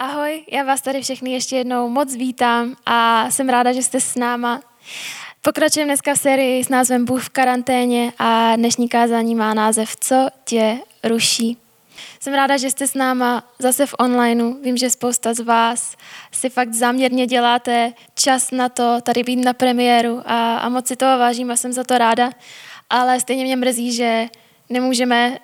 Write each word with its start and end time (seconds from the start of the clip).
Ahoj, 0.00 0.44
já 0.52 0.62
vás 0.62 0.80
tady 0.80 1.02
všechny 1.02 1.32
ještě 1.32 1.56
jednou 1.56 1.88
moc 1.88 2.14
vítám 2.14 2.76
a 2.86 3.30
jsem 3.30 3.48
ráda, 3.48 3.72
že 3.72 3.82
jste 3.82 4.00
s 4.00 4.14
náma. 4.14 4.60
Pokračujeme 5.42 5.88
dneska 5.88 6.14
v 6.14 6.18
sérii 6.18 6.64
s 6.64 6.68
názvem 6.68 7.04
Bůh 7.04 7.24
v 7.24 7.28
karanténě 7.28 8.12
a 8.18 8.56
dnešní 8.56 8.88
kázání 8.88 9.34
má 9.34 9.54
název 9.54 9.96
Co 9.96 10.28
tě 10.44 10.78
ruší. 11.04 11.58
Jsem 12.20 12.34
ráda, 12.34 12.56
že 12.56 12.70
jste 12.70 12.86
s 12.86 12.94
náma 12.94 13.44
zase 13.58 13.86
v 13.86 13.94
onlineu. 13.98 14.54
Vím, 14.62 14.76
že 14.76 14.90
spousta 14.90 15.34
z 15.34 15.40
vás 15.40 15.96
si 16.32 16.50
fakt 16.50 16.74
záměrně 16.74 17.26
děláte 17.26 17.92
čas 18.14 18.50
na 18.50 18.68
to 18.68 19.00
tady 19.02 19.22
být 19.22 19.44
na 19.44 19.52
premiéru 19.52 20.22
a, 20.24 20.56
a 20.56 20.68
moc 20.68 20.86
si 20.86 20.96
toho 20.96 21.18
vážím 21.18 21.50
a 21.50 21.56
jsem 21.56 21.72
za 21.72 21.84
to 21.84 21.98
ráda. 21.98 22.30
Ale 22.90 23.20
stejně 23.20 23.44
mě 23.44 23.56
mrzí, 23.56 23.92
že 23.92 24.28
nemůžeme 24.68 25.38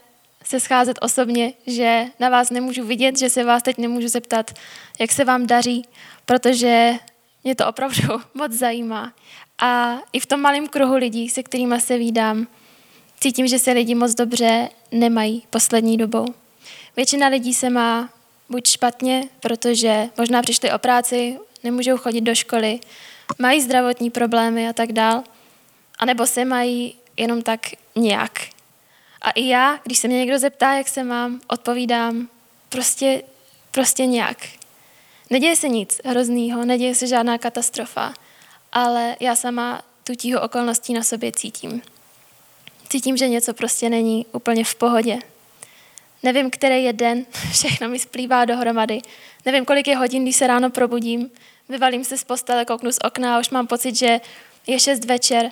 se 0.46 0.60
scházet 0.60 0.98
osobně, 1.00 1.52
že 1.66 2.04
na 2.20 2.28
vás 2.28 2.50
nemůžu 2.50 2.86
vidět, 2.86 3.18
že 3.18 3.30
se 3.30 3.44
vás 3.44 3.62
teď 3.62 3.78
nemůžu 3.78 4.08
zeptat, 4.08 4.50
jak 4.98 5.12
se 5.12 5.24
vám 5.24 5.46
daří, 5.46 5.84
protože 6.26 6.92
mě 7.44 7.54
to 7.54 7.66
opravdu 7.66 8.02
moc 8.34 8.52
zajímá. 8.52 9.12
A 9.58 9.98
i 10.12 10.20
v 10.20 10.26
tom 10.26 10.40
malém 10.40 10.68
kruhu 10.68 10.94
lidí, 10.94 11.28
se 11.28 11.42
kterými 11.42 11.80
se 11.80 11.98
vídám, 11.98 12.46
cítím, 13.20 13.46
že 13.46 13.58
se 13.58 13.72
lidi 13.72 13.94
moc 13.94 14.14
dobře 14.14 14.68
nemají 14.92 15.46
poslední 15.50 15.96
dobou. 15.96 16.26
Většina 16.96 17.28
lidí 17.28 17.54
se 17.54 17.70
má 17.70 18.10
buď 18.48 18.66
špatně, 18.66 19.28
protože 19.40 20.08
možná 20.18 20.42
přišli 20.42 20.72
o 20.72 20.78
práci, 20.78 21.38
nemůžou 21.64 21.96
chodit 21.96 22.20
do 22.20 22.34
školy, 22.34 22.80
mají 23.38 23.62
zdravotní 23.62 24.10
problémy 24.10 24.68
a 24.68 24.72
tak 24.72 24.92
dál, 24.92 25.22
anebo 25.98 26.26
se 26.26 26.44
mají 26.44 26.94
jenom 27.16 27.42
tak 27.42 27.60
nějak. 27.96 28.55
A 29.22 29.30
i 29.30 29.46
já, 29.46 29.80
když 29.84 29.98
se 29.98 30.08
mě 30.08 30.18
někdo 30.18 30.38
zeptá, 30.38 30.72
jak 30.72 30.88
se 30.88 31.04
mám, 31.04 31.40
odpovídám 31.48 32.28
prostě, 32.68 33.22
prostě 33.70 34.06
nějak. 34.06 34.38
Neděje 35.30 35.56
se 35.56 35.68
nic 35.68 36.00
hroznýho, 36.04 36.64
neděje 36.64 36.94
se 36.94 37.06
žádná 37.06 37.38
katastrofa, 37.38 38.14
ale 38.72 39.16
já 39.20 39.36
sama 39.36 39.82
tu 40.04 40.14
tího 40.14 40.40
okolností 40.40 40.94
na 40.94 41.02
sobě 41.02 41.32
cítím. 41.32 41.82
Cítím, 42.88 43.16
že 43.16 43.28
něco 43.28 43.54
prostě 43.54 43.88
není 43.88 44.26
úplně 44.32 44.64
v 44.64 44.74
pohodě. 44.74 45.18
Nevím, 46.22 46.50
který 46.50 46.84
je 46.84 46.92
den, 46.92 47.26
všechno 47.52 47.88
mi 47.88 47.98
splývá 47.98 48.44
dohromady. 48.44 49.00
Nevím, 49.44 49.64
kolik 49.64 49.88
je 49.88 49.96
hodin, 49.96 50.22
když 50.22 50.36
se 50.36 50.46
ráno 50.46 50.70
probudím. 50.70 51.30
Vyvalím 51.68 52.04
se 52.04 52.18
z 52.18 52.24
postele, 52.24 52.64
kouknu 52.64 52.92
z 52.92 52.98
okna 53.04 53.36
a 53.36 53.40
už 53.40 53.50
mám 53.50 53.66
pocit, 53.66 53.96
že 53.96 54.20
je 54.66 54.80
šest 54.80 55.04
večer. 55.04 55.50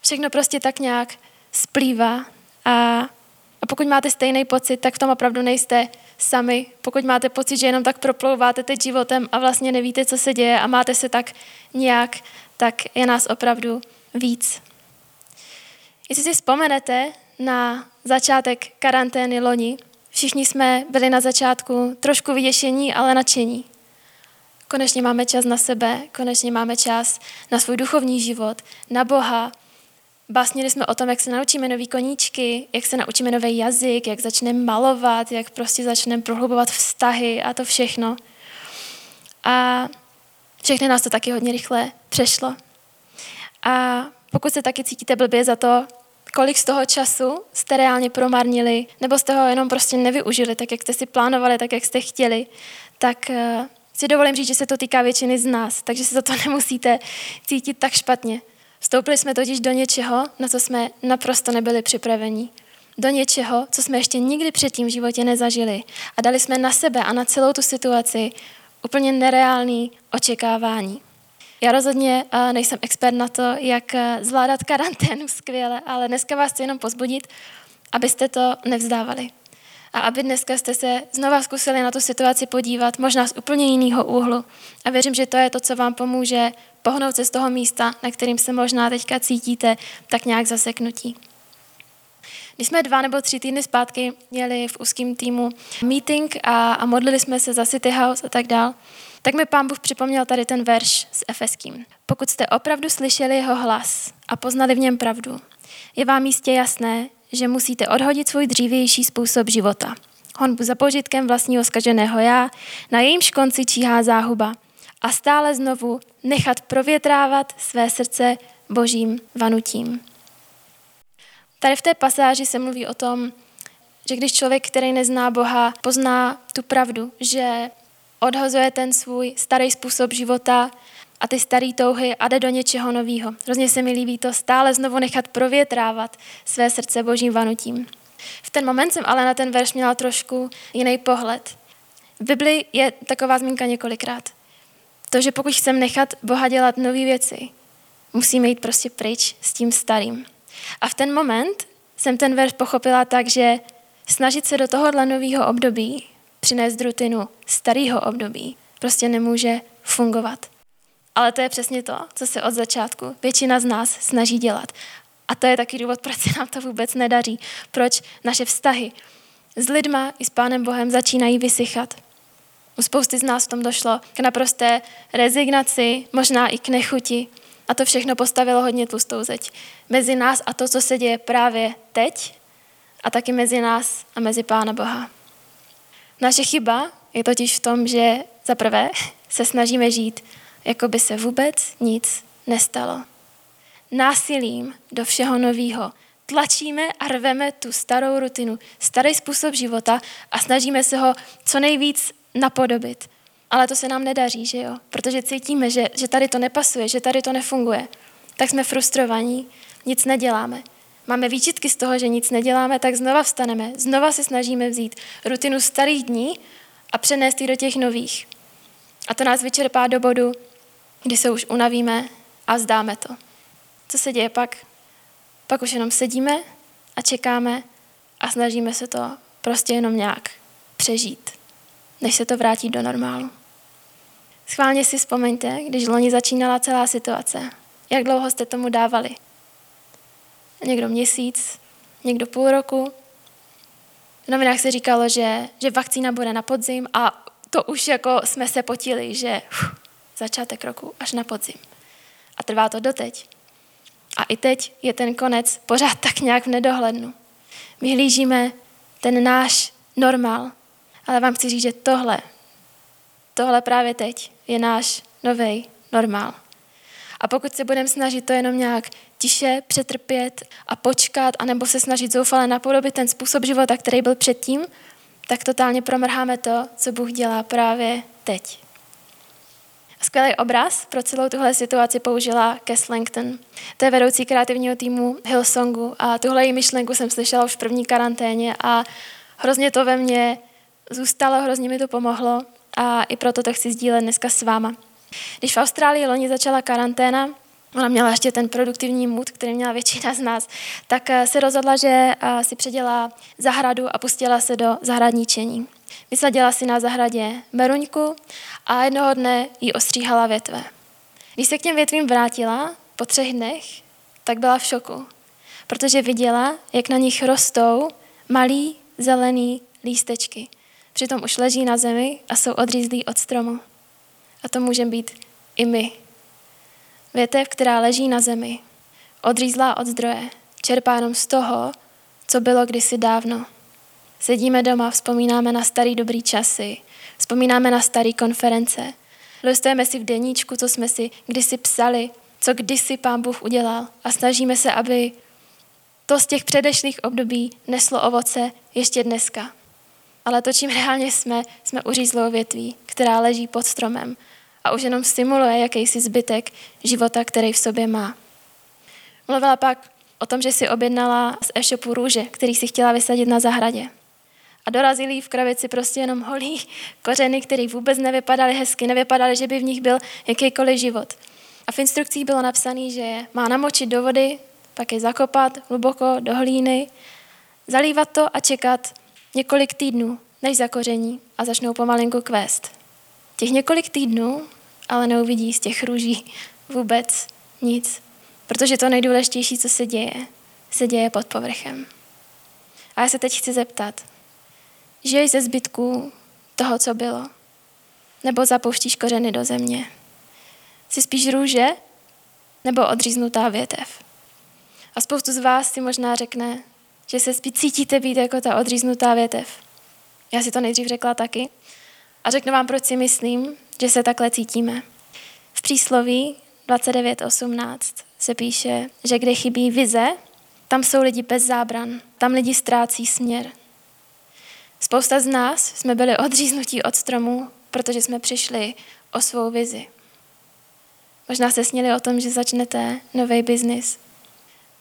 Všechno 0.00 0.30
prostě 0.30 0.60
tak 0.60 0.78
nějak 0.78 1.14
splývá. 1.52 2.26
A, 2.64 3.00
a 3.62 3.66
pokud 3.68 3.86
máte 3.86 4.10
stejný 4.10 4.44
pocit, 4.44 4.76
tak 4.76 4.94
v 4.94 4.98
tom 4.98 5.10
opravdu 5.10 5.42
nejste 5.42 5.88
sami. 6.18 6.66
Pokud 6.82 7.04
máte 7.04 7.28
pocit, 7.28 7.56
že 7.56 7.66
jenom 7.66 7.82
tak 7.82 7.98
proplouváte 7.98 8.62
teď 8.62 8.82
životem 8.82 9.28
a 9.32 9.38
vlastně 9.38 9.72
nevíte, 9.72 10.04
co 10.04 10.18
se 10.18 10.34
děje 10.34 10.60
a 10.60 10.66
máte 10.66 10.94
se 10.94 11.08
tak 11.08 11.32
nějak, 11.74 12.16
tak 12.56 12.96
je 12.96 13.06
nás 13.06 13.26
opravdu 13.30 13.80
víc. 14.14 14.62
Jestli 16.08 16.24
si 16.24 16.32
vzpomenete 16.32 17.12
na 17.38 17.84
začátek 18.04 18.66
karantény 18.78 19.40
loni, 19.40 19.76
všichni 20.10 20.46
jsme 20.46 20.84
byli 20.90 21.10
na 21.10 21.20
začátku 21.20 21.96
trošku 22.00 22.34
vyděšení, 22.34 22.94
ale 22.94 23.14
nadšení. 23.14 23.64
Konečně 24.68 25.02
máme 25.02 25.26
čas 25.26 25.44
na 25.44 25.56
sebe, 25.56 26.00
konečně 26.16 26.52
máme 26.52 26.76
čas 26.76 27.20
na 27.50 27.58
svůj 27.58 27.76
duchovní 27.76 28.20
život, 28.20 28.62
na 28.90 29.04
Boha, 29.04 29.52
Básnili 30.30 30.70
jsme 30.70 30.86
o 30.86 30.94
tom, 30.94 31.08
jak 31.08 31.20
se 31.20 31.30
naučíme 31.30 31.68
nový 31.68 31.86
koníčky, 31.86 32.68
jak 32.72 32.86
se 32.86 32.96
naučíme 32.96 33.30
nový 33.30 33.56
jazyk, 33.56 34.06
jak 34.06 34.20
začneme 34.20 34.64
malovat, 34.64 35.32
jak 35.32 35.50
prostě 35.50 35.84
začneme 35.84 36.22
prohlubovat 36.22 36.70
vztahy 36.70 37.42
a 37.42 37.54
to 37.54 37.64
všechno. 37.64 38.16
A 39.44 39.88
všechny 40.62 40.88
nás 40.88 41.02
to 41.02 41.10
taky 41.10 41.30
hodně 41.30 41.52
rychle 41.52 41.92
přešlo. 42.08 42.54
A 43.62 44.04
pokud 44.30 44.52
se 44.52 44.62
taky 44.62 44.84
cítíte 44.84 45.16
blbě 45.16 45.44
za 45.44 45.56
to, 45.56 45.86
kolik 46.34 46.58
z 46.58 46.64
toho 46.64 46.86
času 46.86 47.44
jste 47.52 47.76
reálně 47.76 48.10
promarnili, 48.10 48.86
nebo 49.00 49.18
jste 49.18 49.34
ho 49.34 49.48
jenom 49.48 49.68
prostě 49.68 49.96
nevyužili, 49.96 50.54
tak 50.54 50.70
jak 50.70 50.82
jste 50.82 50.92
si 50.92 51.06
plánovali, 51.06 51.58
tak 51.58 51.72
jak 51.72 51.84
jste 51.84 52.00
chtěli, 52.00 52.46
tak 52.98 53.30
eh, 53.30 53.68
si 53.92 54.08
dovolím 54.08 54.34
říct, 54.34 54.48
že 54.48 54.54
se 54.54 54.66
to 54.66 54.76
týká 54.76 55.02
většiny 55.02 55.38
z 55.38 55.46
nás, 55.46 55.82
takže 55.82 56.04
se 56.04 56.14
za 56.14 56.22
to 56.22 56.32
nemusíte 56.46 56.98
cítit 57.46 57.78
tak 57.78 57.92
špatně. 57.92 58.40
Vstoupili 58.80 59.18
jsme 59.18 59.34
totiž 59.34 59.60
do 59.60 59.72
něčeho, 59.72 60.26
na 60.38 60.48
co 60.48 60.60
jsme 60.60 60.90
naprosto 61.02 61.52
nebyli 61.52 61.82
připraveni. 61.82 62.48
Do 62.98 63.08
něčeho, 63.08 63.66
co 63.70 63.82
jsme 63.82 63.98
ještě 63.98 64.18
nikdy 64.18 64.52
předtím 64.52 64.86
v 64.86 64.90
životě 64.90 65.24
nezažili. 65.24 65.82
A 66.16 66.22
dali 66.22 66.40
jsme 66.40 66.58
na 66.58 66.72
sebe 66.72 67.00
a 67.00 67.12
na 67.12 67.24
celou 67.24 67.52
tu 67.52 67.62
situaci 67.62 68.30
úplně 68.82 69.12
nereálný 69.12 69.90
očekávání. 70.12 71.00
Já 71.60 71.72
rozhodně 71.72 72.24
nejsem 72.52 72.78
expert 72.82 73.14
na 73.14 73.28
to, 73.28 73.42
jak 73.58 73.94
zvládat 74.20 74.64
karanténu 74.64 75.28
skvěle, 75.28 75.80
ale 75.86 76.08
dneska 76.08 76.36
vás 76.36 76.52
chci 76.52 76.62
jenom 76.62 76.78
pozbudit, 76.78 77.26
abyste 77.92 78.28
to 78.28 78.56
nevzdávali. 78.64 79.30
A 79.92 80.00
aby 80.00 80.22
dneska 80.22 80.58
jste 80.58 80.74
se 80.74 81.02
znova 81.12 81.42
zkusili 81.42 81.82
na 81.82 81.90
tu 81.90 82.00
situaci 82.00 82.46
podívat, 82.46 82.98
možná 82.98 83.26
z 83.26 83.32
úplně 83.36 83.66
jiného 83.66 84.04
úhlu. 84.04 84.44
A 84.84 84.90
věřím, 84.90 85.14
že 85.14 85.26
to 85.26 85.36
je 85.36 85.50
to, 85.50 85.60
co 85.60 85.76
vám 85.76 85.94
pomůže 85.94 86.52
pohnout 86.82 87.16
se 87.16 87.24
z 87.24 87.30
toho 87.30 87.50
místa, 87.50 87.94
na 88.02 88.10
kterým 88.10 88.38
se 88.38 88.52
možná 88.52 88.90
teďka 88.90 89.20
cítíte 89.20 89.76
tak 90.06 90.24
nějak 90.24 90.46
zaseknutí. 90.46 91.16
Když 92.56 92.68
jsme 92.68 92.82
dva 92.82 93.02
nebo 93.02 93.20
tři 93.20 93.40
týdny 93.40 93.62
zpátky 93.62 94.12
měli 94.30 94.68
v 94.68 94.76
úzkém 94.80 95.16
týmu 95.16 95.50
meeting 95.84 96.36
a, 96.42 96.72
a 96.72 96.86
modlili 96.86 97.20
jsme 97.20 97.40
se 97.40 97.54
za 97.54 97.66
City 97.66 97.90
House 97.90 98.26
a 98.26 98.28
tak 98.28 98.46
dál, 98.46 98.74
tak 99.22 99.34
mi 99.34 99.46
pán 99.46 99.66
Bůh 99.66 99.80
připomněl 99.80 100.26
tady 100.26 100.44
ten 100.44 100.64
verš 100.64 101.06
s 101.12 101.24
Efeským. 101.28 101.86
Pokud 102.06 102.30
jste 102.30 102.46
opravdu 102.46 102.90
slyšeli 102.90 103.36
jeho 103.36 103.54
hlas 103.54 104.12
a 104.28 104.36
poznali 104.36 104.74
v 104.74 104.78
něm 104.78 104.98
pravdu, 104.98 105.40
je 105.96 106.04
vám 106.04 106.26
jistě 106.26 106.52
jasné, 106.52 107.08
že 107.32 107.48
musíte 107.48 107.88
odhodit 107.88 108.28
svůj 108.28 108.46
dřívější 108.46 109.04
způsob 109.04 109.48
života. 109.48 109.94
Honbu 110.38 110.64
za 110.64 110.74
požitkem 110.74 111.26
vlastního 111.26 111.64
skaženého 111.64 112.18
já, 112.18 112.50
na 112.90 113.00
jejímž 113.00 113.30
konci 113.30 113.64
číhá 113.64 114.02
záhuba 114.02 114.52
a 115.02 115.12
stále 115.12 115.54
znovu 115.54 116.00
nechat 116.22 116.60
provětrávat 116.60 117.52
své 117.58 117.90
srdce 117.90 118.36
božím 118.68 119.20
vanutím. 119.34 120.00
Tady 121.58 121.76
v 121.76 121.82
té 121.82 121.94
pasáži 121.94 122.46
se 122.46 122.58
mluví 122.58 122.86
o 122.86 122.94
tom, 122.94 123.32
že 124.08 124.16
když 124.16 124.32
člověk, 124.32 124.66
který 124.66 124.92
nezná 124.92 125.30
Boha, 125.30 125.74
pozná 125.80 126.40
tu 126.52 126.62
pravdu, 126.62 127.12
že 127.20 127.70
odhozuje 128.20 128.70
ten 128.70 128.92
svůj 128.92 129.34
starý 129.36 129.70
způsob 129.70 130.12
života 130.12 130.70
a 131.20 131.28
ty 131.28 131.40
staré 131.40 131.72
touhy 131.74 132.16
a 132.16 132.28
jde 132.28 132.40
do 132.40 132.48
něčeho 132.48 132.92
nového. 132.92 133.32
Hrozně 133.44 133.68
se 133.68 133.82
mi 133.82 133.92
líbí 133.92 134.18
to 134.18 134.32
stále 134.32 134.74
znovu 134.74 134.98
nechat 134.98 135.28
provětrávat 135.28 136.16
své 136.44 136.70
srdce 136.70 137.02
božím 137.02 137.32
vanutím. 137.32 137.86
V 138.42 138.50
ten 138.50 138.66
moment 138.66 138.92
jsem 138.92 139.04
ale 139.06 139.24
na 139.24 139.34
ten 139.34 139.50
verš 139.50 139.72
měla 139.72 139.94
trošku 139.94 140.50
jiný 140.74 140.98
pohled. 140.98 141.58
V 142.20 142.24
Bibli 142.24 142.64
je 142.72 142.92
taková 143.06 143.38
zmínka 143.38 143.66
několikrát. 143.66 144.28
To, 145.10 145.20
že 145.20 145.32
pokud 145.32 145.54
chcem 145.54 145.78
nechat 145.78 146.14
Boha 146.22 146.48
dělat 146.48 146.76
nové 146.76 147.04
věci, 147.04 147.48
musíme 148.12 148.48
jít 148.48 148.60
prostě 148.60 148.90
pryč 148.90 149.36
s 149.40 149.52
tím 149.52 149.72
starým. 149.72 150.26
A 150.80 150.88
v 150.88 150.94
ten 150.94 151.14
moment 151.14 151.66
jsem 151.96 152.18
ten 152.18 152.34
verš 152.34 152.52
pochopila 152.52 153.04
tak, 153.04 153.28
že 153.28 153.58
snažit 154.08 154.46
se 154.46 154.58
do 154.58 154.68
tohohle 154.68 155.06
nového 155.06 155.48
období 155.48 156.06
přinést 156.40 156.80
rutinu 156.80 157.28
starého 157.46 158.00
období 158.00 158.56
prostě 158.78 159.08
nemůže 159.08 159.60
fungovat. 159.82 160.46
Ale 161.20 161.32
to 161.32 161.40
je 161.40 161.48
přesně 161.48 161.82
to, 161.82 161.98
co 162.14 162.26
se 162.26 162.42
od 162.42 162.54
začátku 162.54 163.16
většina 163.22 163.60
z 163.60 163.64
nás 163.64 163.90
snaží 163.90 164.38
dělat. 164.38 164.72
A 165.28 165.34
to 165.34 165.46
je 165.46 165.56
taky 165.56 165.78
důvod, 165.78 166.00
proč 166.00 166.16
se 166.16 166.30
nám 166.38 166.48
to 166.48 166.60
vůbec 166.60 166.94
nedaří. 166.94 167.38
Proč 167.70 168.02
naše 168.24 168.44
vztahy 168.44 168.92
s 169.56 169.68
lidma 169.68 170.12
i 170.18 170.24
s 170.24 170.30
Pánem 170.30 170.64
Bohem 170.64 170.90
začínají 170.90 171.38
vysychat. 171.38 171.94
U 172.78 172.82
spousty 172.82 173.18
z 173.18 173.22
nás 173.22 173.44
v 173.44 173.48
tom 173.48 173.62
došlo 173.62 174.00
k 174.14 174.20
naprosté 174.20 174.82
rezignaci, 175.12 176.06
možná 176.12 176.48
i 176.48 176.58
k 176.58 176.68
nechuti. 176.68 177.28
A 177.68 177.74
to 177.74 177.84
všechno 177.84 178.16
postavilo 178.16 178.62
hodně 178.62 178.86
tlustou 178.86 179.24
zeď. 179.24 179.52
Mezi 179.88 180.16
nás 180.16 180.42
a 180.46 180.54
to, 180.54 180.68
co 180.68 180.80
se 180.80 180.98
děje 180.98 181.18
právě 181.18 181.74
teď, 181.92 182.34
a 183.04 183.10
taky 183.10 183.32
mezi 183.32 183.60
nás 183.60 184.06
a 184.16 184.20
mezi 184.20 184.42
Pána 184.42 184.72
Boha. 184.72 185.10
Naše 186.20 186.42
chyba 186.44 186.90
je 187.14 187.24
totiž 187.24 187.56
v 187.56 187.60
tom, 187.60 187.86
že 187.86 188.16
za 188.46 188.54
prvé 188.54 188.90
se 189.28 189.44
snažíme 189.44 189.90
žít, 189.90 190.20
jako 190.64 190.88
by 190.88 191.00
se 191.00 191.16
vůbec 191.16 191.54
nic 191.80 192.24
nestalo. 192.46 193.02
Násilím 193.90 194.74
do 194.92 195.04
všeho 195.04 195.38
nového 195.38 195.92
tlačíme 196.26 196.82
a 197.00 197.08
rveme 197.08 197.52
tu 197.52 197.72
starou 197.72 198.20
rutinu, 198.20 198.58
starý 198.78 199.14
způsob 199.14 199.54
života 199.54 200.00
a 200.32 200.38
snažíme 200.38 200.84
se 200.84 200.96
ho 200.96 201.14
co 201.44 201.60
nejvíc 201.60 202.12
napodobit. 202.34 203.10
Ale 203.50 203.68
to 203.68 203.76
se 203.76 203.88
nám 203.88 204.04
nedaří, 204.04 204.46
že 204.46 204.58
jo? 204.58 204.76
Protože 204.90 205.22
cítíme, 205.22 205.70
že, 205.70 205.84
že 205.94 206.08
tady 206.08 206.28
to 206.28 206.38
nepasuje, 206.38 206.88
že 206.88 207.00
tady 207.00 207.22
to 207.22 207.32
nefunguje. 207.32 207.88
Tak 208.36 208.50
jsme 208.50 208.64
frustrovaní, 208.64 209.46
nic 209.86 210.04
neděláme. 210.04 210.62
Máme 211.06 211.28
výčitky 211.28 211.70
z 211.70 211.76
toho, 211.76 211.98
že 211.98 212.08
nic 212.08 212.30
neděláme, 212.30 212.78
tak 212.78 212.94
znova 212.94 213.22
vstaneme, 213.22 213.72
znova 213.76 214.12
se 214.12 214.24
snažíme 214.24 214.70
vzít 214.70 214.94
rutinu 215.24 215.60
starých 215.60 216.04
dní 216.04 216.38
a 216.92 216.98
přenést 216.98 217.40
ji 217.40 217.46
do 217.46 217.56
těch 217.56 217.76
nových. 217.76 218.28
A 219.08 219.14
to 219.14 219.24
nás 219.24 219.42
vyčerpá 219.42 219.86
do 219.86 220.00
bodu, 220.00 220.32
kdy 221.02 221.16
se 221.16 221.30
už 221.30 221.46
unavíme 221.48 222.08
a 222.46 222.58
zdáme 222.58 222.96
to. 222.96 223.16
Co 223.88 223.98
se 223.98 224.12
děje 224.12 224.28
pak? 224.28 224.56
Pak 225.46 225.62
už 225.62 225.72
jenom 225.72 225.90
sedíme 225.90 226.38
a 226.96 227.02
čekáme 227.02 227.62
a 228.20 228.30
snažíme 228.30 228.74
se 228.74 228.86
to 228.86 229.16
prostě 229.40 229.74
jenom 229.74 229.96
nějak 229.96 230.30
přežít, 230.76 231.30
než 232.00 232.14
se 232.14 232.26
to 232.26 232.36
vrátí 232.36 232.70
do 232.70 232.82
normálu. 232.82 233.30
Schválně 234.46 234.84
si 234.84 234.98
vzpomeňte, 234.98 235.58
když 235.68 235.86
loni 235.86 236.10
začínala 236.10 236.58
celá 236.58 236.86
situace. 236.86 237.50
Jak 237.90 238.04
dlouho 238.04 238.30
jste 238.30 238.46
tomu 238.46 238.68
dávali? 238.68 239.10
Někdo 240.64 240.88
měsíc, 240.88 241.58
někdo 242.04 242.26
půl 242.26 242.50
roku. 242.50 242.92
V 244.24 244.28
novinách 244.28 244.60
se 244.60 244.70
říkalo, 244.70 245.08
že, 245.08 245.48
že 245.58 245.70
vakcína 245.70 246.12
bude 246.12 246.32
na 246.32 246.42
podzim 246.42 246.86
a 246.92 247.26
to 247.50 247.64
už 247.64 247.88
jako 247.88 248.20
jsme 248.24 248.48
se 248.48 248.62
potili, 248.62 249.14
že 249.14 249.42
uf, 249.52 249.79
začátek 250.20 250.64
roku 250.64 250.94
až 251.00 251.12
na 251.12 251.24
podzim. 251.24 251.56
A 252.36 252.42
trvá 252.42 252.68
to 252.68 252.80
doteď. 252.80 253.28
A 254.16 254.22
i 254.22 254.36
teď 254.36 254.72
je 254.82 254.92
ten 254.92 255.14
konec 255.14 255.60
pořád 255.66 255.98
tak 256.00 256.20
nějak 256.20 256.44
v 256.44 256.50
nedohlednu. 256.50 257.14
Vyhlížíme 257.80 258.52
ten 259.00 259.24
náš 259.24 259.72
normál, 259.96 260.50
ale 261.06 261.20
vám 261.20 261.34
chci 261.34 261.48
říct, 261.48 261.62
že 261.62 261.72
tohle, 261.72 262.18
tohle 263.34 263.60
právě 263.60 263.94
teď 263.94 264.32
je 264.48 264.58
náš 264.58 265.02
nový 265.22 265.68
normál. 265.92 266.34
A 267.20 267.28
pokud 267.28 267.54
se 267.54 267.64
budeme 267.64 267.88
snažit 267.88 268.26
to 268.26 268.32
jenom 268.32 268.58
nějak 268.58 268.88
tiše 269.18 269.62
přetrpět 269.66 270.42
a 270.66 270.76
počkat, 270.76 271.34
anebo 271.38 271.66
se 271.66 271.80
snažit 271.80 272.12
zoufale 272.12 272.46
napodobit 272.46 272.94
ten 272.94 273.08
způsob 273.08 273.44
života, 273.44 273.76
který 273.76 274.02
byl 274.02 274.14
předtím, 274.14 274.66
tak 275.28 275.44
totálně 275.44 275.82
promrháme 275.82 276.38
to, 276.38 276.66
co 276.76 276.92
Bůh 276.92 277.12
dělá 277.12 277.42
právě 277.42 278.02
teď. 278.24 278.69
Skvělý 280.02 280.36
obraz 280.36 280.86
pro 280.86 281.02
celou 281.02 281.28
tuhle 281.28 281.54
situaci 281.54 282.00
použila 282.00 282.58
Cass 282.64 282.88
Langton. 282.88 283.38
To 283.76 283.84
je 283.84 283.90
vedoucí 283.90 284.26
kreativního 284.26 284.76
týmu 284.76 285.16
Hillsongu 285.24 285.94
a 285.98 286.18
tuhle 286.18 286.44
její 286.44 286.52
myšlenku 286.52 286.94
jsem 286.94 287.10
slyšela 287.10 287.44
už 287.44 287.54
v 287.54 287.58
první 287.58 287.84
karanténě 287.84 288.54
a 288.62 288.84
hrozně 289.36 289.70
to 289.70 289.84
ve 289.84 289.96
mně 289.96 290.38
zůstalo, 290.90 291.42
hrozně 291.42 291.68
mi 291.68 291.78
to 291.78 291.88
pomohlo 291.88 292.42
a 292.76 293.02
i 293.02 293.16
proto 293.16 293.42
to 293.42 293.52
chci 293.52 293.72
sdílet 293.72 294.02
dneska 294.02 294.28
s 294.28 294.42
váma. 294.42 294.74
Když 295.38 295.56
v 295.56 295.60
Austrálii 295.60 296.06
loni 296.06 296.28
začala 296.28 296.62
karanténa, 296.62 297.28
ona 297.74 297.88
měla 297.88 298.10
ještě 298.10 298.32
ten 298.32 298.48
produktivní 298.48 299.06
mood, 299.06 299.30
který 299.30 299.54
měla 299.54 299.72
většina 299.72 300.14
z 300.14 300.20
nás, 300.20 300.48
tak 300.86 301.10
eh, 301.10 301.26
se 301.26 301.40
rozhodla, 301.40 301.76
že 301.76 302.14
eh, 302.20 302.44
si 302.44 302.56
předělá 302.56 303.12
zahradu 303.38 303.86
a 303.96 303.98
pustila 303.98 304.40
se 304.40 304.56
do 304.56 304.78
zahradničení. 304.82 305.66
Vysadila 306.10 306.52
si 306.52 306.66
na 306.66 306.80
zahradě 306.80 307.32
meruňku 307.52 308.16
a 308.66 308.84
jednoho 308.84 309.14
dne 309.14 309.48
jí 309.60 309.72
ostříhala 309.72 310.26
větve. 310.26 310.64
Když 311.34 311.48
se 311.48 311.58
k 311.58 311.62
těm 311.62 311.76
větvím 311.76 312.06
vrátila 312.06 312.76
po 312.96 313.06
třech 313.06 313.32
dnech, 313.32 313.64
tak 314.24 314.38
byla 314.38 314.58
v 314.58 314.64
šoku, 314.64 315.06
protože 315.66 316.02
viděla, 316.02 316.54
jak 316.72 316.88
na 316.88 316.96
nich 316.98 317.22
rostou 317.22 317.88
malý 318.28 318.76
zelený 318.98 319.62
lístečky. 319.84 320.48
Přitom 320.92 321.22
už 321.24 321.38
leží 321.38 321.64
na 321.64 321.76
zemi 321.76 322.20
a 322.28 322.36
jsou 322.36 322.52
odřízlí 322.52 323.04
od 323.04 323.18
stromu. 323.18 323.60
A 324.42 324.48
to 324.48 324.60
může 324.60 324.84
být 324.84 325.10
i 325.56 325.64
my. 325.64 325.92
Větev, 327.14 327.48
která 327.48 327.80
leží 327.80 328.08
na 328.08 328.20
zemi, 328.20 328.58
odřízlá 329.22 329.76
od 329.76 329.86
zdroje, 329.86 330.30
čerpá 330.62 330.94
jenom 330.94 331.14
z 331.14 331.26
toho, 331.26 331.72
co 332.26 332.40
bylo 332.40 332.66
kdysi 332.66 332.98
dávno. 332.98 333.46
Sedíme 334.20 334.62
doma, 334.62 334.90
vzpomínáme 334.90 335.52
na 335.52 335.64
starý 335.64 335.94
dobrý 335.94 336.22
časy, 336.22 336.76
vzpomínáme 337.18 337.70
na 337.70 337.80
staré 337.80 338.12
konference, 338.12 338.92
listujeme 339.42 339.86
si 339.86 339.98
v 339.98 340.04
deníčku, 340.04 340.56
co 340.56 340.68
jsme 340.68 340.88
si 340.88 341.10
kdysi 341.26 341.56
psali, 341.56 342.10
co 342.40 342.54
kdysi 342.54 342.96
pán 342.96 343.22
Bůh 343.22 343.42
udělal 343.42 343.86
a 344.04 344.12
snažíme 344.12 344.56
se, 344.56 344.72
aby 344.72 345.12
to 346.06 346.20
z 346.20 346.26
těch 346.26 346.44
předešlých 346.44 347.04
období 347.04 347.50
neslo 347.66 348.02
ovoce 348.02 348.52
ještě 348.74 349.04
dneska. 349.04 349.52
Ale 350.24 350.42
to, 350.42 350.52
čím 350.52 350.70
reálně 350.70 351.12
jsme, 351.12 351.42
jsme 351.64 351.82
uřízlou 351.82 352.30
větví, 352.30 352.76
která 352.86 353.20
leží 353.20 353.46
pod 353.46 353.66
stromem 353.66 354.16
a 354.64 354.72
už 354.72 354.82
jenom 354.82 355.04
stimuluje 355.04 355.58
jakýsi 355.58 356.00
zbytek 356.00 356.50
života, 356.84 357.24
který 357.24 357.52
v 357.52 357.58
sobě 357.58 357.86
má. 357.86 358.14
Mluvila 359.28 359.56
pak 359.56 359.90
o 360.18 360.26
tom, 360.26 360.42
že 360.42 360.52
si 360.52 360.68
objednala 360.68 361.38
z 361.42 361.50
e-shopu 361.54 361.94
růže, 361.94 362.24
který 362.24 362.54
si 362.54 362.66
chtěla 362.66 362.92
vysadit 362.92 363.28
na 363.28 363.40
zahradě. 363.40 363.88
A 364.66 364.70
dorazili 364.70 365.14
jí 365.14 365.20
v 365.20 365.28
kravici 365.28 365.68
prostě 365.68 366.00
jenom 366.00 366.20
holí 366.20 366.66
kořeny, 367.02 367.40
které 367.40 367.68
vůbec 367.68 367.98
nevypadaly 367.98 368.54
hezky, 368.54 368.86
nevypadaly, 368.86 369.36
že 369.36 369.46
by 369.46 369.58
v 369.58 369.62
nich 369.62 369.80
byl 369.80 369.98
jakýkoliv 370.26 370.78
život. 370.78 371.14
A 371.66 371.72
v 371.72 371.78
instrukcích 371.78 372.24
bylo 372.24 372.42
napsané, 372.42 372.90
že 372.90 373.00
je 373.00 373.26
má 373.34 373.48
namočit 373.48 373.88
do 373.88 374.02
vody, 374.02 374.38
pak 374.74 374.92
je 374.92 375.00
zakopat 375.00 375.58
hluboko 375.68 376.16
do 376.20 376.34
hlíny, 376.34 376.90
zalívat 377.66 378.10
to 378.10 378.36
a 378.36 378.40
čekat 378.40 378.94
několik 379.34 379.74
týdnů, 379.74 380.18
než 380.42 380.56
zakoření 380.56 381.20
a 381.38 381.44
začnou 381.44 381.74
pomalinku 381.74 382.20
kvést. 382.20 382.72
Těch 383.36 383.50
několik 383.50 383.88
týdnů 383.88 384.42
ale 384.90 385.06
neuvidí 385.06 385.52
z 385.52 385.60
těch 385.60 385.84
růží 385.84 386.32
vůbec 386.68 387.26
nic, 387.62 388.02
protože 388.46 388.76
to 388.76 388.88
nejdůležitější, 388.88 389.58
co 389.58 389.68
se 389.68 389.86
děje, 389.86 390.12
se 390.70 390.86
děje 390.86 391.10
pod 391.10 391.26
povrchem. 391.26 391.86
A 392.96 393.02
já 393.02 393.08
se 393.08 393.18
teď 393.18 393.38
chci 393.38 393.52
zeptat, 393.52 394.00
žiješ 395.04 395.30
ze 395.30 395.42
zbytků 395.42 396.12
toho, 396.56 396.78
co 396.78 396.94
bylo? 396.94 397.28
Nebo 398.24 398.46
zapouštíš 398.46 398.96
kořeny 398.96 399.32
do 399.32 399.44
země? 399.44 399.90
Jsi 400.88 401.02
spíš 401.02 401.28
růže 401.28 401.66
nebo 402.64 402.88
odříznutá 402.88 403.48
větev? 403.48 404.04
A 404.94 405.00
spoustu 405.00 405.32
z 405.32 405.38
vás 405.38 405.72
si 405.72 405.80
možná 405.80 406.14
řekne, 406.14 406.62
že 407.06 407.20
se 407.20 407.34
spíš 407.34 407.52
cítíte 407.52 408.00
být 408.00 408.16
jako 408.16 408.40
ta 408.40 408.56
odříznutá 408.56 409.14
větev. 409.14 409.48
Já 410.32 410.42
si 410.42 410.50
to 410.50 410.60
nejdřív 410.60 410.86
řekla 410.86 411.14
taky. 411.14 411.48
A 412.24 412.30
řeknu 412.30 412.52
vám, 412.52 412.66
proč 412.66 412.84
si 412.84 412.96
myslím, 412.96 413.56
že 413.80 413.88
se 413.88 414.02
takhle 414.02 414.30
cítíme. 414.30 414.82
V 415.52 415.62
přísloví 415.62 416.36
29.18 416.68 417.78
se 418.18 418.34
píše, 418.34 418.86
že 419.04 419.18
kde 419.18 419.34
chybí 419.34 419.70
vize, 419.70 420.06
tam 420.68 420.82
jsou 420.82 421.02
lidi 421.02 421.22
bez 421.22 421.42
zábran, 421.42 422.00
tam 422.18 422.32
lidi 422.32 422.54
ztrácí 422.54 423.06
směr. 423.06 423.50
Spousta 424.80 425.20
z 425.20 425.26
nás 425.26 425.74
jsme 425.76 425.94
byli 425.94 426.16
odříznutí 426.16 426.82
od 426.82 426.96
stromu, 426.96 427.50
protože 427.70 428.02
jsme 428.02 428.18
přišli 428.18 428.74
o 429.12 429.20
svou 429.20 429.50
vizi. 429.50 429.86
Možná 431.28 431.50
jste 431.50 431.64
sněli 431.64 431.94
o 431.94 432.00
tom, 432.00 432.20
že 432.20 432.30
začnete 432.30 433.00
nový 433.14 433.42
biznis. 433.42 433.98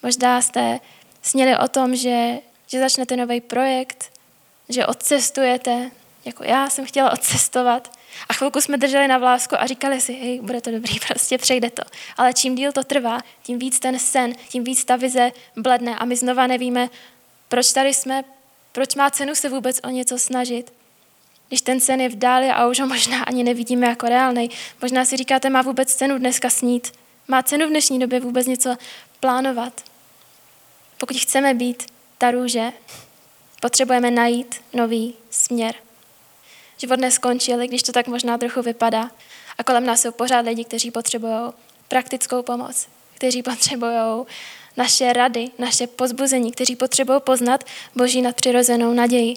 Možná 0.04 0.42
jste 0.42 0.80
sněli 1.22 1.58
o 1.58 1.68
tom, 1.68 1.96
že, 1.96 2.40
že 2.68 2.80
začnete 2.80 3.16
nový 3.16 3.42
projekt, 3.42 4.12
že 4.70 4.86
odcestujete, 4.86 5.92
jako 6.26 6.44
já 6.44 6.70
jsem 6.70 6.86
chtěla 6.86 7.12
odcestovat. 7.12 7.92
A 8.30 8.34
chvilku 8.34 8.62
jsme 8.62 8.78
drželi 8.78 9.08
na 9.08 9.18
vlásku 9.18 9.56
a 9.60 9.68
říkali 9.68 10.02
si, 10.02 10.14
hej, 10.14 10.40
bude 10.40 10.62
to 10.62 10.72
dobrý, 10.72 11.00
prostě 11.08 11.38
přejde 11.38 11.70
to. 11.70 11.84
Ale 12.18 12.34
čím 12.34 12.56
díl 12.56 12.72
to 12.72 12.84
trvá, 12.84 13.20
tím 13.44 13.60
víc 13.60 13.80
ten 13.80 14.00
sen, 14.00 14.34
tím 14.50 14.64
víc 14.64 14.86
ta 14.86 14.96
vize 14.96 15.32
bledne 15.56 15.96
a 15.96 16.06
my 16.06 16.16
znova 16.16 16.48
nevíme, 16.48 16.90
proč 17.48 17.74
tady 17.74 17.94
jsme, 17.94 18.24
proč 18.72 18.96
má 18.96 19.10
cenu 19.10 19.36
se 19.36 19.50
vůbec 19.50 19.80
o 19.84 19.90
něco 19.90 20.20
snažit. 20.20 20.74
Když 21.48 21.62
ten 21.62 21.80
sen 21.80 22.02
je 22.02 22.10
v 22.10 22.16
dáli 22.16 22.50
a 22.50 22.68
už 22.68 22.80
ho 22.80 22.88
možná 22.88 23.24
ani 23.24 23.44
nevidíme 23.44 23.88
jako 23.88 24.06
reálný, 24.06 24.50
možná 24.82 25.06
si 25.06 25.18
říkáte, 25.18 25.50
má 25.50 25.62
vůbec 25.62 25.96
cenu 25.96 26.18
dneska 26.18 26.50
snít. 26.50 26.92
Má 27.28 27.44
cenu 27.44 27.66
v 27.66 27.70
dnešní 27.70 28.00
době 28.00 28.20
vůbec 28.20 28.48
něco 28.48 28.76
plánovat. 29.20 29.82
Pokud 30.98 31.18
chceme 31.18 31.54
být 31.54 31.86
ta 32.18 32.32
růže, 32.32 32.72
potřebujeme 33.62 34.12
najít 34.12 34.62
nový 34.74 35.14
směr. 35.30 35.76
Život 36.78 37.00
neskončil, 37.00 37.68
když 37.68 37.84
to 37.84 37.92
tak 37.92 38.08
možná 38.08 38.38
trochu 38.38 38.62
vypadá. 38.62 39.12
A 39.58 39.64
kolem 39.64 39.86
nás 39.86 40.02
jsou 40.02 40.12
pořád 40.12 40.46
lidi, 40.46 40.66
kteří 40.66 40.92
potřebují 40.92 41.54
praktickou 41.88 42.44
pomoc, 42.44 42.88
kteří 43.16 43.44
potřebují 43.44 44.26
naše 44.80 45.14
rady, 45.14 45.50
naše 45.58 45.88
pozbuzení, 45.88 46.52
kteří 46.52 46.76
potřebují 46.76 47.20
poznat 47.24 47.64
Boží 47.96 48.22
nadpřirozenou 48.22 48.94
naději. 48.94 49.36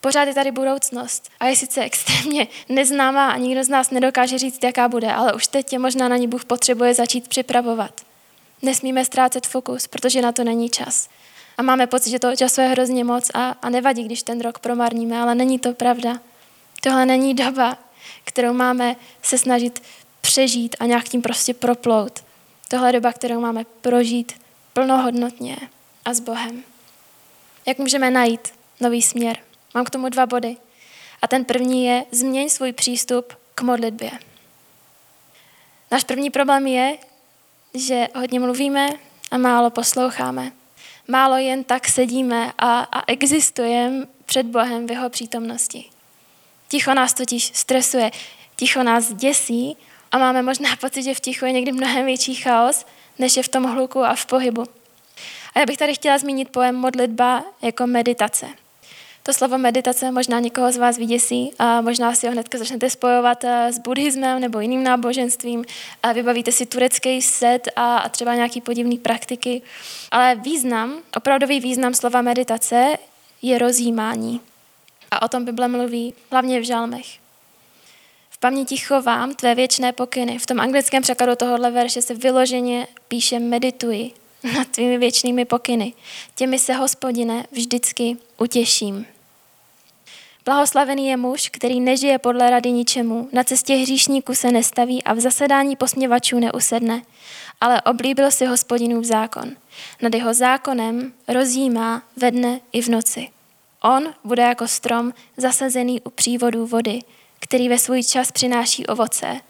Pořád 0.00 0.24
je 0.24 0.34
tady 0.34 0.50
budoucnost 0.50 1.30
a 1.40 1.46
je 1.46 1.56
sice 1.56 1.82
extrémně 1.82 2.48
neznámá 2.68 3.30
a 3.30 3.36
nikdo 3.36 3.64
z 3.64 3.68
nás 3.68 3.90
nedokáže 3.90 4.38
říct, 4.38 4.64
jaká 4.64 4.88
bude, 4.88 5.12
ale 5.12 5.32
už 5.32 5.46
teď 5.46 5.72
je 5.72 5.78
možná 5.78 6.08
na 6.08 6.16
ní 6.16 6.28
Bůh 6.28 6.44
potřebuje 6.44 6.94
začít 6.94 7.28
připravovat. 7.28 8.00
Nesmíme 8.62 9.04
ztrácet 9.04 9.46
fokus, 9.46 9.86
protože 9.86 10.22
na 10.22 10.32
to 10.32 10.44
není 10.44 10.70
čas. 10.70 11.08
A 11.58 11.62
máme 11.62 11.86
pocit, 11.86 12.10
že 12.10 12.18
toho 12.18 12.36
času 12.36 12.60
je 12.60 12.68
hrozně 12.68 13.04
moc 13.04 13.30
a, 13.34 13.56
a 13.62 13.70
nevadí, 13.70 14.04
když 14.04 14.22
ten 14.22 14.40
rok 14.40 14.58
promarníme, 14.58 15.18
ale 15.18 15.34
není 15.34 15.58
to 15.58 15.74
pravda. 15.74 16.20
Tohle 16.80 17.06
není 17.06 17.34
doba, 17.34 17.78
kterou 18.24 18.52
máme 18.52 18.96
se 19.22 19.38
snažit 19.38 19.82
přežít 20.20 20.76
a 20.80 20.86
nějak 20.86 21.04
tím 21.04 21.22
prostě 21.22 21.54
proplout. 21.54 22.24
Tohle 22.68 22.88
je 22.88 22.92
doba, 22.92 23.12
kterou 23.12 23.40
máme 23.40 23.64
prožít 23.80 24.41
plnohodnotně 24.72 25.56
a 26.04 26.14
s 26.14 26.20
Bohem. 26.20 26.64
Jak 27.66 27.78
můžeme 27.78 28.10
najít 28.10 28.48
nový 28.80 29.02
směr? 29.02 29.38
Mám 29.74 29.84
k 29.84 29.90
tomu 29.90 30.08
dva 30.08 30.26
body. 30.26 30.56
A 31.22 31.28
ten 31.28 31.44
první 31.44 31.84
je 31.84 32.04
změň 32.10 32.48
svůj 32.48 32.72
přístup 32.72 33.32
k 33.54 33.62
modlitbě. 33.62 34.10
Náš 35.90 36.04
první 36.04 36.30
problém 36.30 36.66
je, 36.66 36.98
že 37.74 38.08
hodně 38.14 38.40
mluvíme 38.40 38.88
a 39.30 39.38
málo 39.38 39.70
posloucháme. 39.70 40.52
Málo 41.08 41.36
jen 41.36 41.64
tak 41.64 41.88
sedíme 41.88 42.52
a, 42.58 42.80
a 42.80 43.12
existujeme 43.12 44.06
před 44.26 44.46
Bohem 44.46 44.86
v 44.86 44.90
jeho 44.90 45.10
přítomnosti. 45.10 45.84
Ticho 46.68 46.94
nás 46.94 47.14
totiž 47.14 47.50
stresuje, 47.54 48.10
ticho 48.56 48.82
nás 48.82 49.12
děsí 49.12 49.76
a 50.12 50.18
máme 50.18 50.42
možná 50.42 50.76
pocit, 50.76 51.02
že 51.02 51.14
v 51.14 51.20
tichu 51.20 51.44
je 51.44 51.52
někdy 51.52 51.72
mnohem 51.72 52.06
větší 52.06 52.34
chaos, 52.34 52.86
než 53.22 53.36
je 53.36 53.42
v 53.42 53.48
tom 53.48 53.64
hluku 53.64 54.04
a 54.04 54.14
v 54.14 54.26
pohybu. 54.26 54.62
A 55.54 55.58
já 55.58 55.66
bych 55.66 55.78
tady 55.78 55.94
chtěla 55.94 56.18
zmínit 56.18 56.48
pojem 56.48 56.76
modlitba 56.76 57.44
jako 57.62 57.86
meditace. 57.86 58.46
To 59.22 59.32
slovo 59.32 59.58
meditace 59.58 60.10
možná 60.10 60.40
někoho 60.40 60.72
z 60.72 60.76
vás 60.76 60.98
vyděsí 60.98 61.52
a 61.58 61.80
možná 61.80 62.14
si 62.14 62.26
ho 62.26 62.32
hnedka 62.32 62.58
začnete 62.58 62.90
spojovat 62.90 63.44
eh, 63.44 63.72
s 63.72 63.78
buddhismem 63.78 64.40
nebo 64.40 64.60
jiným 64.60 64.84
náboženstvím 64.84 65.64
a 66.02 66.12
vybavíte 66.12 66.52
si 66.52 66.66
turecký 66.66 67.22
set 67.22 67.68
a, 67.76 68.08
třeba 68.08 68.34
nějaký 68.34 68.60
podivný 68.60 68.98
praktiky. 68.98 69.62
Ale 70.10 70.34
význam, 70.34 70.98
opravdový 71.16 71.60
význam 71.60 71.94
slova 71.94 72.22
meditace 72.22 72.96
je 73.42 73.58
rozjímání. 73.58 74.40
A 75.10 75.22
o 75.22 75.28
tom 75.28 75.44
Bible 75.44 75.68
mluví 75.68 76.14
hlavně 76.30 76.60
v 76.60 76.64
žálmech. 76.64 77.21
Paměti 78.42 78.76
chovám 78.76 79.34
tvé 79.34 79.54
věčné 79.54 79.92
pokyny. 79.92 80.38
V 80.38 80.46
tom 80.46 80.60
anglickém 80.60 81.02
překladu 81.02 81.36
tohohle 81.36 81.70
verše 81.70 82.02
se 82.02 82.14
vyloženě 82.14 82.86
píše 83.08 83.38
medituji 83.38 84.10
nad 84.56 84.68
tvými 84.68 84.98
věčnými 84.98 85.44
pokyny. 85.44 85.92
Těmi 86.34 86.58
se, 86.58 86.74
hospodine, 86.74 87.46
vždycky 87.52 88.16
utěším. 88.38 89.06
Blahoslavený 90.44 91.08
je 91.08 91.16
muž, 91.16 91.48
který 91.52 91.80
nežije 91.80 92.18
podle 92.18 92.50
rady 92.50 92.70
ničemu, 92.70 93.28
na 93.32 93.44
cestě 93.44 93.74
hříšníků 93.74 94.34
se 94.34 94.50
nestaví 94.52 95.04
a 95.04 95.12
v 95.12 95.20
zasedání 95.20 95.76
posměvačů 95.76 96.38
neusedne, 96.38 97.02
ale 97.60 97.82
oblíbil 97.82 98.30
si 98.30 98.46
hospodinův 98.46 99.04
zákon. 99.04 99.50
Nad 100.02 100.14
jeho 100.14 100.34
zákonem 100.34 101.12
rozjímá 101.28 102.02
ve 102.16 102.30
dne 102.30 102.60
i 102.72 102.82
v 102.82 102.88
noci. 102.88 103.28
On 103.82 104.14
bude 104.24 104.42
jako 104.42 104.68
strom 104.68 105.12
zasazený 105.36 106.00
u 106.00 106.10
přívodů 106.10 106.66
vody, 106.66 107.00
který 107.42 107.68
ve 107.68 107.78
svůj 107.78 108.02
čas 108.02 108.32
přináší 108.32 108.86
ovoce 108.86 109.40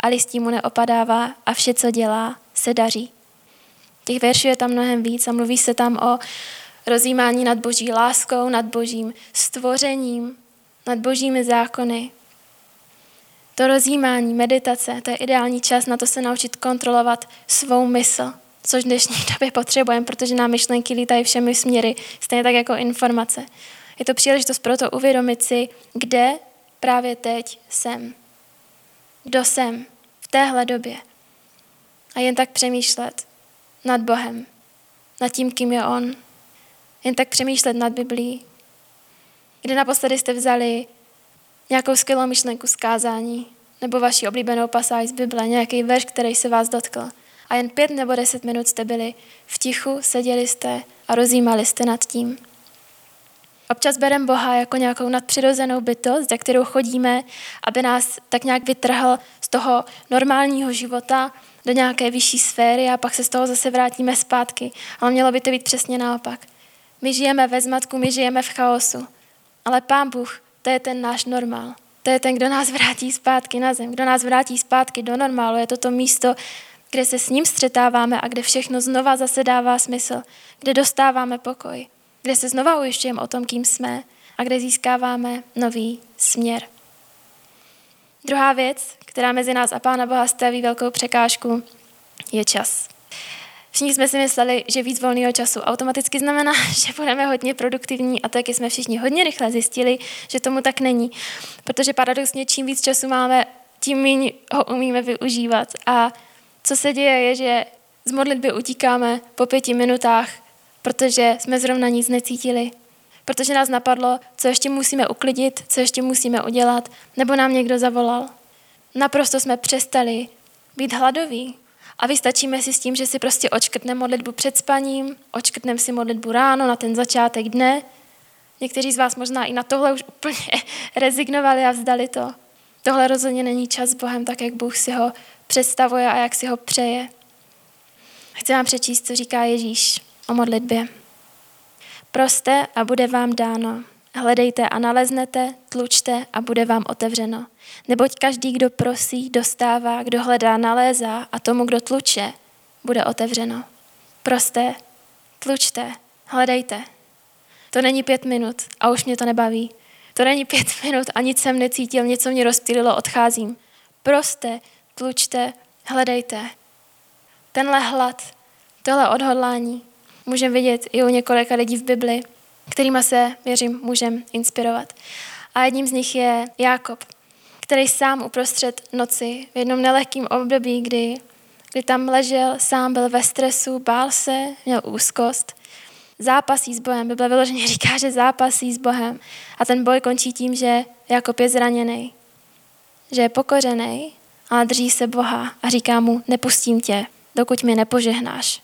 a 0.00 0.08
listí 0.08 0.40
mu 0.40 0.50
neopadává 0.50 1.34
a 1.46 1.54
vše, 1.54 1.74
co 1.74 1.90
dělá, 1.90 2.36
se 2.54 2.74
daří. 2.74 3.10
Těch 4.04 4.22
veršů 4.22 4.48
je 4.48 4.56
tam 4.56 4.70
mnohem 4.70 5.02
víc 5.02 5.28
a 5.28 5.32
mluví 5.32 5.58
se 5.58 5.74
tam 5.74 5.96
o 5.96 6.18
rozjímání 6.86 7.44
nad 7.44 7.58
boží 7.58 7.92
láskou, 7.92 8.48
nad 8.48 8.64
božím 8.64 9.14
stvořením, 9.32 10.36
nad 10.86 10.98
božími 10.98 11.44
zákony. 11.44 12.10
To 13.54 13.66
rozjímání, 13.66 14.34
meditace, 14.34 15.00
to 15.02 15.10
je 15.10 15.16
ideální 15.16 15.60
čas 15.60 15.86
na 15.86 15.96
to 15.96 16.06
se 16.06 16.22
naučit 16.22 16.56
kontrolovat 16.56 17.28
svou 17.46 17.86
mysl, 17.86 18.32
což 18.62 18.82
v 18.84 18.86
dnešní 18.86 19.16
době 19.32 19.50
potřebujeme, 19.50 20.06
protože 20.06 20.34
nám 20.34 20.50
myšlenky 20.50 20.94
lítají 20.94 21.24
všemi 21.24 21.54
směry, 21.54 21.94
stejně 22.20 22.42
tak 22.42 22.54
jako 22.54 22.74
informace. 22.74 23.46
Je 23.98 24.04
to 24.04 24.14
příležitost 24.14 24.58
pro 24.58 24.76
to 24.76 24.90
uvědomit 24.90 25.42
si, 25.42 25.68
kde 25.92 26.32
právě 26.84 27.16
teď 27.16 27.60
jsem. 27.68 28.14
Kdo 29.24 29.44
jsem 29.44 29.86
v 30.20 30.28
téhle 30.28 30.64
době. 30.64 30.96
A 32.14 32.20
jen 32.20 32.34
tak 32.34 32.50
přemýšlet 32.50 33.26
nad 33.84 34.00
Bohem, 34.00 34.46
nad 35.20 35.28
tím, 35.28 35.52
kým 35.52 35.72
je 35.72 35.84
On. 35.84 36.16
Jen 37.04 37.14
tak 37.14 37.28
přemýšlet 37.28 37.72
nad 37.72 37.92
Biblí. 37.92 38.44
Kdy 39.62 39.74
naposledy 39.74 40.18
jste 40.18 40.32
vzali 40.32 40.86
nějakou 41.70 41.96
skvělou 41.96 42.26
myšlenku 42.26 42.66
zkázání 42.66 43.46
nebo 43.80 44.00
vaši 44.00 44.28
oblíbenou 44.28 44.68
pasáž 44.68 45.08
z 45.08 45.12
Bible, 45.12 45.48
nějaký 45.48 45.82
verš, 45.82 46.04
který 46.04 46.34
se 46.34 46.48
vás 46.48 46.68
dotkl. 46.68 47.08
A 47.48 47.56
jen 47.56 47.70
pět 47.70 47.90
nebo 47.90 48.14
deset 48.14 48.44
minut 48.44 48.68
jste 48.68 48.84
byli 48.84 49.14
v 49.46 49.58
tichu, 49.58 49.98
seděli 50.00 50.46
jste 50.48 50.82
a 51.08 51.14
rozjímali 51.14 51.66
jste 51.66 51.84
nad 51.84 52.04
tím. 52.04 52.38
Občas 53.74 53.98
bereme 53.98 54.26
Boha 54.26 54.54
jako 54.54 54.76
nějakou 54.76 55.08
nadpřirozenou 55.08 55.80
bytost, 55.80 56.30
za 56.30 56.36
kterou 56.36 56.64
chodíme, 56.64 57.22
aby 57.66 57.82
nás 57.82 58.18
tak 58.28 58.44
nějak 58.44 58.66
vytrhl 58.66 59.18
z 59.40 59.48
toho 59.48 59.84
normálního 60.10 60.72
života 60.72 61.32
do 61.66 61.72
nějaké 61.72 62.10
vyšší 62.10 62.38
sféry 62.38 62.88
a 62.88 62.96
pak 62.96 63.14
se 63.14 63.24
z 63.24 63.28
toho 63.28 63.46
zase 63.46 63.70
vrátíme 63.70 64.16
zpátky. 64.16 64.72
Ale 65.00 65.10
mělo 65.10 65.32
by 65.32 65.40
to 65.40 65.50
být 65.50 65.62
přesně 65.62 65.98
naopak. 65.98 66.40
My 67.02 67.14
žijeme 67.14 67.46
ve 67.46 67.60
zmatku, 67.60 67.98
my 67.98 68.12
žijeme 68.12 68.42
v 68.42 68.48
chaosu. 68.48 69.06
Ale 69.64 69.80
Pán 69.80 70.10
Bůh, 70.10 70.42
to 70.62 70.70
je 70.70 70.80
ten 70.80 71.00
náš 71.00 71.24
normál. 71.24 71.74
To 72.02 72.10
je 72.10 72.20
ten, 72.20 72.34
kdo 72.34 72.48
nás 72.48 72.70
vrátí 72.70 73.12
zpátky 73.12 73.60
na 73.60 73.74
zem, 73.74 73.90
kdo 73.90 74.04
nás 74.04 74.24
vrátí 74.24 74.58
zpátky 74.58 75.02
do 75.02 75.16
normálu. 75.16 75.58
Je 75.58 75.66
to 75.66 75.76
to 75.76 75.90
místo, 75.90 76.34
kde 76.90 77.04
se 77.04 77.18
s 77.18 77.30
ním 77.30 77.46
střetáváme 77.46 78.20
a 78.20 78.28
kde 78.28 78.42
všechno 78.42 78.80
znova 78.80 79.16
zase 79.16 79.44
dává 79.44 79.78
smysl, 79.78 80.22
kde 80.60 80.74
dostáváme 80.74 81.38
pokoj, 81.38 81.86
kde 82.24 82.36
se 82.36 82.48
znova 82.48 82.80
ujišťujeme 82.80 83.20
o 83.20 83.26
tom, 83.26 83.44
kým 83.44 83.64
jsme 83.64 84.02
a 84.38 84.44
kde 84.44 84.60
získáváme 84.60 85.42
nový 85.56 86.00
směr. 86.16 86.62
Druhá 88.24 88.52
věc, 88.52 88.96
která 88.98 89.32
mezi 89.32 89.54
nás 89.54 89.72
a 89.72 89.78
Pána 89.78 90.06
Boha 90.06 90.26
staví 90.26 90.62
velkou 90.62 90.90
překážku, 90.90 91.62
je 92.32 92.44
čas. 92.44 92.88
Všichni 93.70 93.94
jsme 93.94 94.08
si 94.08 94.18
mysleli, 94.18 94.64
že 94.68 94.82
víc 94.82 95.00
volného 95.00 95.32
času 95.32 95.60
automaticky 95.60 96.18
znamená, 96.18 96.52
že 96.86 96.92
budeme 96.96 97.26
hodně 97.26 97.54
produktivní 97.54 98.22
a 98.22 98.28
taky 98.28 98.54
jsme 98.54 98.68
všichni 98.68 98.98
hodně 98.98 99.24
rychle 99.24 99.50
zjistili, 99.50 99.98
že 100.28 100.40
tomu 100.40 100.60
tak 100.60 100.80
není. 100.80 101.10
Protože 101.64 101.92
paradoxně 101.92 102.46
čím 102.46 102.66
víc 102.66 102.80
času 102.80 103.08
máme, 103.08 103.46
tím 103.80 103.98
méně 103.98 104.32
ho 104.54 104.64
umíme 104.64 105.02
využívat. 105.02 105.68
A 105.86 106.12
co 106.62 106.76
se 106.76 106.92
děje, 106.92 107.20
je, 107.20 107.34
že 107.34 107.64
z 108.04 108.12
modlitby 108.12 108.52
utíkáme 108.52 109.20
po 109.34 109.46
pěti 109.46 109.74
minutách, 109.74 110.43
protože 110.84 111.36
jsme 111.40 111.60
zrovna 111.60 111.88
nic 111.88 112.08
necítili. 112.08 112.70
Protože 113.24 113.54
nás 113.54 113.68
napadlo, 113.68 114.20
co 114.36 114.48
ještě 114.48 114.70
musíme 114.70 115.08
uklidit, 115.08 115.64
co 115.68 115.80
ještě 115.80 116.02
musíme 116.02 116.42
udělat, 116.42 116.88
nebo 117.16 117.36
nám 117.36 117.52
někdo 117.52 117.78
zavolal. 117.78 118.28
Naprosto 118.94 119.40
jsme 119.40 119.56
přestali 119.56 120.28
být 120.76 120.92
hladoví, 120.92 121.54
a 121.98 122.06
vystačíme 122.06 122.62
si 122.62 122.72
s 122.72 122.78
tím, 122.78 122.96
že 122.96 123.06
si 123.06 123.18
prostě 123.18 123.50
očkrtneme 123.50 123.98
modlitbu 123.98 124.32
před 124.32 124.56
spaním, 124.56 125.16
očkrtneme 125.32 125.78
si 125.78 125.92
modlitbu 125.92 126.32
ráno 126.32 126.66
na 126.66 126.76
ten 126.76 126.94
začátek 126.94 127.48
dne. 127.48 127.82
Někteří 128.60 128.92
z 128.92 128.98
vás 128.98 129.16
možná 129.16 129.44
i 129.44 129.52
na 129.52 129.62
tohle 129.62 129.92
už 129.92 130.04
úplně 130.08 130.62
rezignovali 130.96 131.64
a 131.64 131.70
vzdali 131.70 132.08
to. 132.08 132.32
Tohle 132.82 133.08
rozhodně 133.08 133.42
není 133.42 133.68
čas 133.68 133.90
s 133.90 133.94
Bohem 133.94 134.24
tak, 134.24 134.40
jak 134.40 134.54
Bůh 134.54 134.76
si 134.76 134.92
ho 134.92 135.12
představuje 135.46 136.08
a 136.08 136.16
jak 136.16 136.34
si 136.34 136.46
ho 136.46 136.56
přeje. 136.56 137.08
Chci 138.32 138.52
vám 138.52 138.64
přečíst, 138.64 139.06
co 139.06 139.16
říká 139.16 139.44
Ježíš 139.44 140.03
o 140.28 140.34
modlitbě. 140.34 140.88
Proste 142.10 142.66
a 142.74 142.84
bude 142.84 143.06
vám 143.06 143.36
dáno. 143.36 143.84
Hledejte 144.14 144.68
a 144.68 144.78
naleznete, 144.78 145.54
tlučte 145.68 146.26
a 146.32 146.40
bude 146.40 146.64
vám 146.64 146.84
otevřeno. 146.88 147.46
Neboť 147.88 148.14
každý, 148.14 148.52
kdo 148.52 148.70
prosí, 148.70 149.30
dostává, 149.30 150.02
kdo 150.02 150.22
hledá, 150.22 150.56
nalézá 150.56 151.28
a 151.32 151.38
tomu, 151.38 151.64
kdo 151.64 151.80
tluče, 151.80 152.32
bude 152.84 153.04
otevřeno. 153.04 153.64
Proste, 154.22 154.74
tlučte, 155.38 155.92
hledejte. 156.26 156.84
To 157.70 157.82
není 157.82 158.02
pět 158.02 158.24
minut 158.24 158.62
a 158.80 158.90
už 158.90 159.04
mě 159.04 159.16
to 159.16 159.24
nebaví. 159.24 159.70
To 160.14 160.24
není 160.24 160.44
pět 160.44 160.66
minut 160.82 161.06
a 161.14 161.20
nic 161.20 161.38
jsem 161.38 161.58
necítil, 161.58 162.04
něco 162.04 162.30
mě 162.30 162.44
rozptýlilo, 162.44 162.96
odcházím. 162.96 163.56
Proste, 164.02 164.60
tlučte, 164.94 165.52
hledejte. 165.84 166.50
Tenhle 167.52 167.80
hlad, 167.80 168.22
tohle 168.82 169.08
odhodlání 169.08 169.82
můžeme 170.26 170.54
vidět 170.54 170.86
i 170.92 171.02
u 171.04 171.08
několika 171.08 171.54
lidí 171.54 171.76
v 171.76 171.82
Bibli, 171.82 172.20
kterýma 172.70 173.02
se, 173.02 173.32
věřím, 173.44 173.80
můžeme 173.82 174.22
inspirovat. 174.32 174.92
A 175.54 175.64
jedním 175.64 175.86
z 175.86 175.92
nich 175.92 176.14
je 176.14 176.44
Jákob, 176.58 177.04
který 177.60 177.88
sám 177.88 178.22
uprostřed 178.22 178.88
noci 178.92 179.46
v 179.54 179.58
jednom 179.58 179.82
nelehkém 179.82 180.26
období, 180.30 180.80
kdy, 180.80 181.16
kdy 181.72 181.82
tam 181.82 182.08
ležel, 182.08 182.54
sám 182.58 182.92
byl 182.92 183.08
ve 183.08 183.22
stresu, 183.22 183.78
bál 183.78 184.10
se, 184.10 184.46
měl 184.66 184.80
úzkost, 184.84 185.56
zápasí 186.18 186.74
s 186.74 186.78
Bohem. 186.80 187.08
Bible 187.08 187.28
vyloženě 187.28 187.66
říká, 187.68 187.98
že 187.98 188.12
zápasí 188.12 188.72
s 188.72 188.78
Bohem. 188.78 189.20
A 189.58 189.64
ten 189.64 189.84
boj 189.84 190.00
končí 190.00 190.32
tím, 190.32 190.54
že 190.54 190.84
Jakob 191.08 191.40
je 191.40 191.48
zraněný, 191.48 192.14
že 193.12 193.22
je 193.22 193.28
pokořený, 193.28 194.12
a 194.50 194.64
drží 194.64 194.90
se 194.90 195.06
Boha 195.06 195.54
a 195.62 195.68
říká 195.68 196.00
mu, 196.00 196.22
nepustím 196.28 196.80
tě, 196.80 197.06
dokud 197.34 197.62
mi 197.62 197.74
nepožehnáš. 197.74 198.63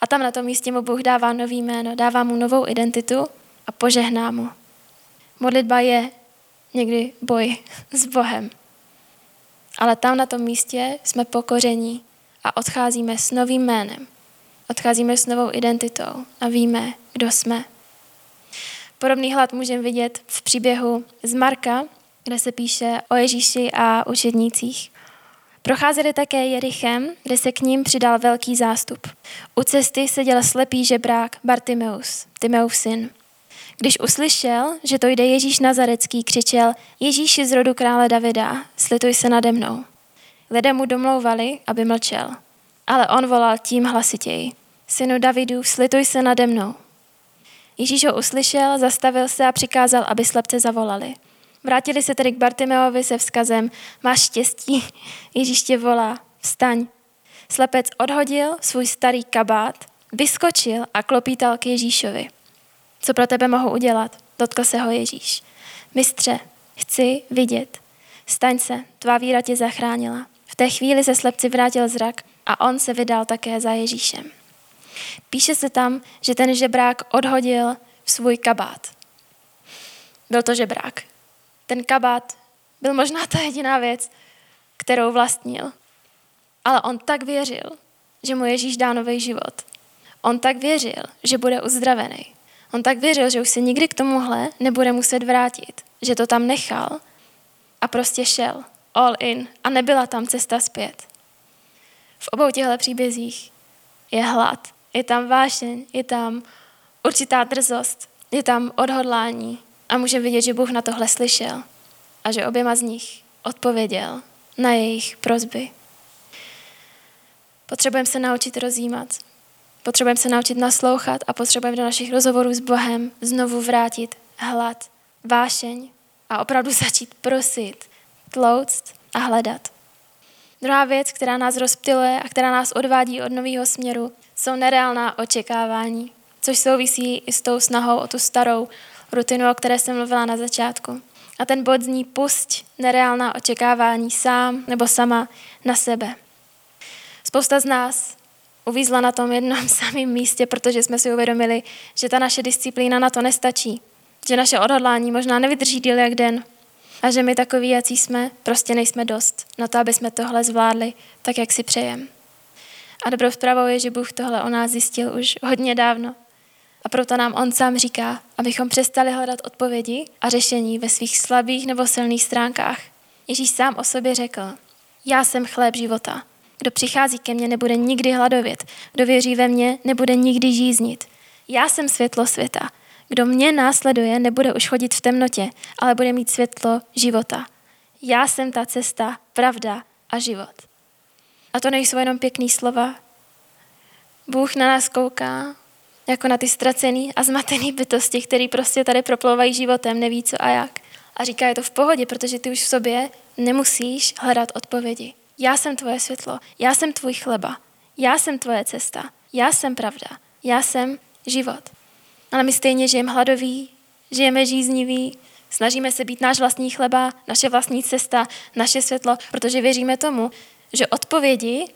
A 0.00 0.06
tam 0.06 0.22
na 0.22 0.30
tom 0.30 0.44
místě 0.44 0.72
mu 0.72 0.82
Bůh 0.82 1.00
dává 1.00 1.32
nový 1.32 1.62
jméno, 1.62 1.94
dává 1.94 2.24
mu 2.24 2.36
novou 2.36 2.68
identitu 2.68 3.26
a 3.66 3.72
požehná 3.72 4.30
mu. 4.30 4.48
Modlitba 5.40 5.80
je 5.80 6.10
někdy 6.74 7.12
boj 7.22 7.56
s 7.92 8.06
Bohem. 8.06 8.50
Ale 9.78 9.96
tam 9.96 10.16
na 10.16 10.26
tom 10.26 10.40
místě 10.40 10.98
jsme 11.04 11.24
pokoření 11.24 12.04
a 12.44 12.56
odcházíme 12.56 13.18
s 13.18 13.30
novým 13.30 13.62
jménem. 13.62 14.06
Odcházíme 14.70 15.16
s 15.16 15.26
novou 15.26 15.50
identitou 15.52 16.24
a 16.40 16.48
víme, 16.48 16.92
kdo 17.12 17.30
jsme. 17.30 17.64
Podobný 18.98 19.34
hlad 19.34 19.52
můžeme 19.52 19.82
vidět 19.82 20.22
v 20.26 20.42
příběhu 20.42 21.04
z 21.22 21.34
Marka, 21.34 21.84
kde 22.24 22.38
se 22.38 22.52
píše 22.52 23.00
o 23.10 23.14
Ježíši 23.14 23.70
a 23.72 24.06
učednících. 24.06 24.90
Procházeli 25.66 26.12
také 26.12 26.46
Jerichem, 26.46 27.08
kde 27.22 27.38
se 27.38 27.52
k 27.52 27.60
ním 27.60 27.84
přidal 27.84 28.18
velký 28.18 28.56
zástup. 28.56 29.06
U 29.54 29.62
cesty 29.62 30.08
seděl 30.08 30.42
slepý 30.42 30.84
žebrák 30.84 31.36
Bartimeus, 31.44 32.26
Timeův 32.38 32.76
syn. 32.76 33.10
Když 33.78 34.00
uslyšel, 34.00 34.78
že 34.84 34.98
to 34.98 35.06
jde 35.06 35.24
Ježíš 35.24 35.60
Nazarecký, 35.60 36.24
křičel 36.24 36.72
Ježíši 37.00 37.46
z 37.46 37.52
rodu 37.52 37.74
krále 37.74 38.08
Davida, 38.08 38.62
slituj 38.76 39.14
se 39.14 39.28
nade 39.28 39.52
mnou. 39.52 39.84
Lidé 40.50 40.72
mu 40.72 40.86
domlouvali, 40.86 41.58
aby 41.66 41.84
mlčel. 41.84 42.30
Ale 42.86 43.08
on 43.08 43.26
volal 43.26 43.58
tím 43.58 43.84
hlasitěji. 43.84 44.52
Synu 44.86 45.18
Davidu, 45.18 45.62
slituj 45.62 46.04
se 46.04 46.22
nade 46.22 46.46
mnou. 46.46 46.74
Ježíš 47.78 48.06
ho 48.06 48.18
uslyšel, 48.18 48.78
zastavil 48.78 49.28
se 49.28 49.46
a 49.46 49.52
přikázal, 49.52 50.04
aby 50.08 50.24
slepce 50.24 50.60
zavolali. 50.60 51.14
Vrátili 51.66 52.02
se 52.02 52.14
tedy 52.14 52.32
k 52.32 52.36
Bartimeovi 52.36 53.04
se 53.04 53.18
vzkazem, 53.18 53.70
máš 54.02 54.20
štěstí, 54.20 54.84
Ježíš 55.34 55.62
tě 55.62 55.78
volá, 55.78 56.18
vstaň. 56.40 56.86
Slepec 57.50 57.86
odhodil 57.98 58.56
svůj 58.60 58.86
starý 58.86 59.24
kabát, 59.24 59.84
vyskočil 60.12 60.84
a 60.94 61.02
klopítal 61.02 61.58
k 61.58 61.66
Ježíšovi. 61.66 62.28
Co 63.00 63.14
pro 63.14 63.26
tebe 63.26 63.48
mohu 63.48 63.70
udělat? 63.70 64.16
Dotkl 64.38 64.64
se 64.64 64.78
ho 64.78 64.90
Ježíš. 64.90 65.42
Mistře, 65.94 66.40
chci 66.76 67.22
vidět. 67.30 67.78
Staň 68.26 68.58
se, 68.58 68.84
tvá 68.98 69.18
víra 69.18 69.42
tě 69.42 69.56
zachránila. 69.56 70.26
V 70.46 70.56
té 70.56 70.70
chvíli 70.70 71.04
se 71.04 71.14
slepci 71.14 71.48
vrátil 71.48 71.88
zrak 71.88 72.22
a 72.46 72.66
on 72.68 72.78
se 72.78 72.94
vydal 72.94 73.24
také 73.24 73.60
za 73.60 73.70
Ježíšem. 73.70 74.30
Píše 75.30 75.54
se 75.54 75.70
tam, 75.70 76.00
že 76.20 76.34
ten 76.34 76.54
žebrák 76.54 77.02
odhodil 77.14 77.76
svůj 78.04 78.36
kabát. 78.36 78.86
Byl 80.30 80.42
to 80.42 80.54
žebrák. 80.54 81.15
Ten 81.66 81.84
kabát 81.84 82.38
byl 82.80 82.94
možná 82.94 83.26
ta 83.26 83.40
jediná 83.40 83.78
věc, 83.78 84.10
kterou 84.76 85.12
vlastnil. 85.12 85.72
Ale 86.64 86.82
on 86.82 86.98
tak 86.98 87.22
věřil, 87.22 87.70
že 88.22 88.34
mu 88.34 88.44
Ježíš 88.44 88.76
dá 88.76 88.92
nový 88.92 89.20
život. 89.20 89.62
On 90.22 90.38
tak 90.38 90.56
věřil, 90.56 91.02
že 91.24 91.38
bude 91.38 91.62
uzdravený. 91.62 92.26
On 92.72 92.82
tak 92.82 92.98
věřil, 92.98 93.30
že 93.30 93.40
už 93.40 93.48
se 93.48 93.60
nikdy 93.60 93.88
k 93.88 93.94
tomuhle 93.94 94.48
nebude 94.60 94.92
muset 94.92 95.22
vrátit, 95.22 95.82
že 96.02 96.14
to 96.14 96.26
tam 96.26 96.46
nechal 96.46 97.00
a 97.80 97.88
prostě 97.88 98.26
šel 98.26 98.64
all 98.94 99.14
in 99.18 99.48
a 99.64 99.70
nebyla 99.70 100.06
tam 100.06 100.26
cesta 100.26 100.60
zpět. 100.60 101.02
V 102.18 102.28
obou 102.28 102.50
těchto 102.50 102.78
příbězích 102.78 103.52
je 104.10 104.22
hlad, 104.22 104.68
je 104.94 105.04
tam 105.04 105.28
vášeň, 105.28 105.86
je 105.92 106.04
tam 106.04 106.42
určitá 107.04 107.44
drzost, 107.44 108.08
je 108.30 108.42
tam 108.42 108.72
odhodlání 108.76 109.58
a 109.88 109.98
může 109.98 110.20
vidět, 110.20 110.42
že 110.42 110.54
Bůh 110.54 110.70
na 110.70 110.82
tohle 110.82 111.08
slyšel 111.08 111.62
a 112.24 112.32
že 112.32 112.46
oběma 112.46 112.76
z 112.76 112.82
nich 112.82 113.22
odpověděl 113.42 114.22
na 114.58 114.72
jejich 114.72 115.16
prozby. 115.16 115.70
Potřebujeme 117.66 118.06
se 118.06 118.18
naučit 118.18 118.56
rozjímat. 118.56 119.08
Potřebujeme 119.82 120.16
se 120.16 120.28
naučit 120.28 120.58
naslouchat 120.58 121.20
a 121.26 121.32
potřebujeme 121.32 121.76
do 121.76 121.82
našich 121.82 122.12
rozhovorů 122.12 122.54
s 122.54 122.60
Bohem 122.60 123.10
znovu 123.20 123.60
vrátit 123.60 124.14
hlad, 124.36 124.90
vášeň 125.24 125.88
a 126.30 126.38
opravdu 126.38 126.70
začít 126.84 127.14
prosit, 127.14 127.84
tlouct 128.30 128.94
a 129.14 129.18
hledat. 129.18 129.68
Druhá 130.62 130.84
věc, 130.84 131.12
která 131.12 131.38
nás 131.38 131.56
rozptiluje 131.56 132.20
a 132.24 132.28
která 132.28 132.52
nás 132.52 132.72
odvádí 132.72 133.22
od 133.22 133.32
nového 133.32 133.66
směru, 133.66 134.12
jsou 134.36 134.56
nereálná 134.56 135.18
očekávání, 135.18 136.12
což 136.40 136.58
souvisí 136.58 137.18
i 137.18 137.32
s 137.32 137.42
tou 137.42 137.60
snahou 137.60 137.96
o 137.96 138.06
tu 138.06 138.18
starou 138.18 138.68
rutinu, 139.12 139.50
o 139.50 139.54
které 139.54 139.78
jsem 139.78 139.96
mluvila 139.96 140.26
na 140.26 140.36
začátku. 140.36 141.02
A 141.38 141.44
ten 141.44 141.64
bod 141.64 141.82
zní 141.82 142.04
pusť 142.04 142.64
nereálná 142.78 143.34
očekávání 143.34 144.10
sám 144.10 144.64
nebo 144.66 144.88
sama 144.88 145.28
na 145.64 145.74
sebe. 145.74 146.14
Spousta 147.24 147.60
z 147.60 147.64
nás 147.64 148.16
uvízla 148.64 149.00
na 149.00 149.12
tom 149.12 149.32
jednom 149.32 149.68
samém 149.68 150.08
místě, 150.08 150.46
protože 150.46 150.82
jsme 150.82 150.98
si 150.98 151.12
uvědomili, 151.12 151.62
že 151.94 152.08
ta 152.08 152.18
naše 152.18 152.42
disciplína 152.42 152.98
na 152.98 153.10
to 153.10 153.22
nestačí, 153.22 153.80
že 154.28 154.36
naše 154.36 154.60
odhodlání 154.60 155.10
možná 155.10 155.38
nevydrží 155.38 155.80
díl 155.80 155.98
jak 155.98 156.14
den 156.14 156.44
a 157.02 157.10
že 157.10 157.22
my 157.22 157.34
takový, 157.34 157.68
jací 157.68 157.96
jsme, 157.96 158.30
prostě 158.42 158.74
nejsme 158.74 159.04
dost 159.04 159.46
na 159.58 159.68
to, 159.68 159.78
aby 159.78 159.92
jsme 159.92 160.10
tohle 160.10 160.44
zvládli 160.44 160.92
tak, 161.22 161.38
jak 161.38 161.52
si 161.52 161.62
přejem. 161.62 162.08
A 163.04 163.10
dobrou 163.10 163.30
zprávou 163.30 163.66
je, 163.66 163.80
že 163.80 163.90
Bůh 163.90 164.12
tohle 164.12 164.42
o 164.42 164.48
nás 164.48 164.70
zjistil 164.70 165.18
už 165.18 165.34
hodně 165.42 165.74
dávno. 165.74 166.14
A 166.86 166.88
proto 166.88 167.16
nám 167.16 167.34
On 167.34 167.52
sám 167.52 167.78
říká, 167.78 168.22
abychom 168.38 168.68
přestali 168.68 169.12
hledat 169.12 169.38
odpovědi 169.44 170.04
a 170.20 170.28
řešení 170.28 170.78
ve 170.78 170.88
svých 170.88 171.18
slabých 171.18 171.66
nebo 171.66 171.86
silných 171.86 172.22
stránkách. 172.22 172.78
Ježíš 173.28 173.50
sám 173.50 173.74
o 173.78 173.84
sobě 173.84 174.14
řekl, 174.14 174.54
já 175.04 175.24
jsem 175.24 175.46
chléb 175.46 175.76
života. 175.76 176.22
Kdo 176.58 176.70
přichází 176.70 177.18
ke 177.18 177.34
mně, 177.34 177.48
nebude 177.48 177.76
nikdy 177.76 178.12
hladovět. 178.12 178.64
Kdo 178.92 179.06
věří 179.06 179.34
ve 179.34 179.48
mě, 179.48 179.78
nebude 179.84 180.14
nikdy 180.14 180.52
žíznit. 180.52 181.04
Já 181.48 181.68
jsem 181.68 181.88
světlo 181.88 182.26
světa. 182.26 182.70
Kdo 183.08 183.26
mě 183.26 183.52
následuje, 183.52 184.18
nebude 184.18 184.54
už 184.54 184.68
chodit 184.68 184.94
v 184.94 185.00
temnotě, 185.00 185.50
ale 185.78 185.94
bude 185.94 186.12
mít 186.12 186.30
světlo 186.30 186.80
života. 186.94 187.46
Já 188.02 188.26
jsem 188.26 188.52
ta 188.52 188.66
cesta, 188.66 189.18
pravda 189.32 189.82
a 190.10 190.18
život. 190.18 190.54
A 191.52 191.60
to 191.60 191.70
nejsou 191.70 191.98
jenom 191.98 192.18
pěkný 192.18 192.48
slova. 192.48 192.94
Bůh 194.28 194.56
na 194.56 194.66
nás 194.66 194.88
kouká 194.88 195.56
jako 196.06 196.28
na 196.28 196.38
ty 196.38 196.48
ztracený 196.48 197.14
a 197.14 197.22
zmatený 197.22 197.72
bytosti, 197.72 198.22
který 198.22 198.48
prostě 198.48 198.84
tady 198.84 199.02
proplouvají 199.02 199.54
životem, 199.54 200.00
neví 200.00 200.22
co 200.22 200.36
a 200.42 200.48
jak. 200.48 200.80
A 201.16 201.24
říká, 201.24 201.48
je 201.48 201.54
to 201.54 201.62
v 201.62 201.70
pohodě, 201.70 202.06
protože 202.06 202.38
ty 202.38 202.50
už 202.50 202.62
v 202.62 202.68
sobě 202.68 203.10
nemusíš 203.36 204.14
hledat 204.18 204.52
odpovědi. 204.54 205.14
Já 205.38 205.56
jsem 205.56 205.76
tvoje 205.76 206.00
světlo, 206.00 206.38
já 206.58 206.74
jsem 206.74 206.92
tvůj 206.92 207.14
chleba, 207.14 207.56
já 207.96 208.18
jsem 208.18 208.38
tvoje 208.38 208.64
cesta, 208.64 209.10
já 209.32 209.52
jsem 209.52 209.74
pravda, 209.74 210.06
já 210.44 210.62
jsem 210.62 210.98
život. 211.26 211.70
Ale 212.32 212.42
my 212.42 212.52
stejně 212.52 212.88
žijeme 212.88 213.12
hladoví, 213.12 213.70
žijeme 214.10 214.46
žíznivý, 214.46 215.18
snažíme 215.50 215.92
se 215.92 216.04
být 216.04 216.20
náš 216.20 216.38
vlastní 216.38 216.70
chleba, 216.70 217.12
naše 217.28 217.48
vlastní 217.48 217.82
cesta, 217.82 218.26
naše 218.56 218.82
světlo, 218.82 219.16
protože 219.30 219.60
věříme 219.60 219.96
tomu, 219.96 220.30
že 220.72 220.86
odpovědi 220.86 221.66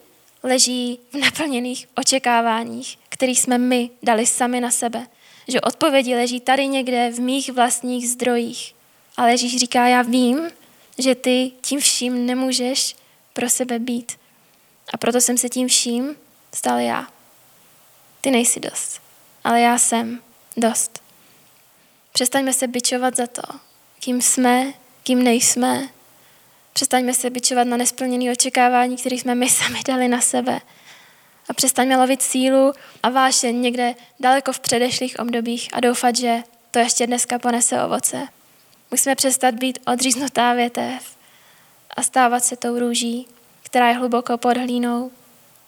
leží 0.43 0.99
v 1.13 1.15
naplněných 1.15 1.89
očekáváních, 1.97 2.99
který 3.09 3.37
jsme 3.37 3.59
my 3.59 3.91
dali 4.03 4.27
sami 4.27 4.61
na 4.61 4.71
sebe. 4.71 5.07
Že 5.49 5.61
odpovědi 5.61 6.15
leží 6.15 6.41
tady 6.41 6.67
někde 6.67 7.11
v 7.11 7.21
mých 7.21 7.53
vlastních 7.53 8.09
zdrojích. 8.09 8.75
Ale 9.17 9.31
Ježíš 9.31 9.57
říká, 9.57 9.87
já 9.87 10.03
vím, 10.03 10.51
že 10.99 11.15
ty 11.15 11.53
tím 11.61 11.81
vším 11.81 12.27
nemůžeš 12.27 12.97
pro 13.33 13.51
sebe 13.51 13.79
být. 13.79 14.13
A 14.93 14.97
proto 14.97 15.21
jsem 15.21 15.39
se 15.39 15.49
tím 15.49 15.69
vším 15.69 16.17
stal 16.55 16.79
já. 16.79 17.07
Ty 18.21 18.31
nejsi 18.31 18.61
dost, 18.61 19.01
ale 19.45 19.61
já 19.61 19.79
jsem 19.79 20.21
dost. 20.57 21.03
Přestaňme 22.13 22.53
se 22.53 22.67
bičovat 22.67 23.17
za 23.17 23.27
to, 23.27 23.43
kým 24.01 24.23
jsme, 24.23 24.73
kým 25.03 25.23
nejsme. 25.23 25.89
Přestaňme 26.81 27.15
se 27.15 27.31
bičovat 27.31 27.67
na 27.67 27.77
nesplněné 27.77 28.33
očekávání, 28.33 28.97
které 28.97 29.17
jsme 29.17 29.35
my 29.35 29.51
sami 29.51 29.81
dali 29.89 30.09
na 30.09 30.21
sebe. 30.21 30.61
A 31.49 31.55
přestaňme 31.55 31.97
lovit 31.97 32.23
sílu 32.23 32.73
a 33.03 33.09
vášeň 33.09 33.61
někde 33.61 33.95
daleko 34.21 34.53
v 34.53 34.61
předešlých 34.61 35.19
obdobích 35.19 35.69
a 35.73 35.81
doufat, 35.81 36.17
že 36.17 36.43
to 36.71 36.79
ještě 36.79 37.07
dneska 37.07 37.39
ponese 37.39 37.83
ovoce. 37.83 38.29
Musíme 38.91 39.15
přestat 39.15 39.55
být 39.55 39.79
odříznutá 39.87 40.53
větev 40.53 41.17
a 41.97 42.03
stávat 42.03 42.45
se 42.45 42.57
tou 42.57 42.79
růží, 42.79 43.27
která 43.63 43.89
je 43.89 43.95
hluboko 43.95 44.39
pod 44.39 44.57
hlínou, 44.57 45.11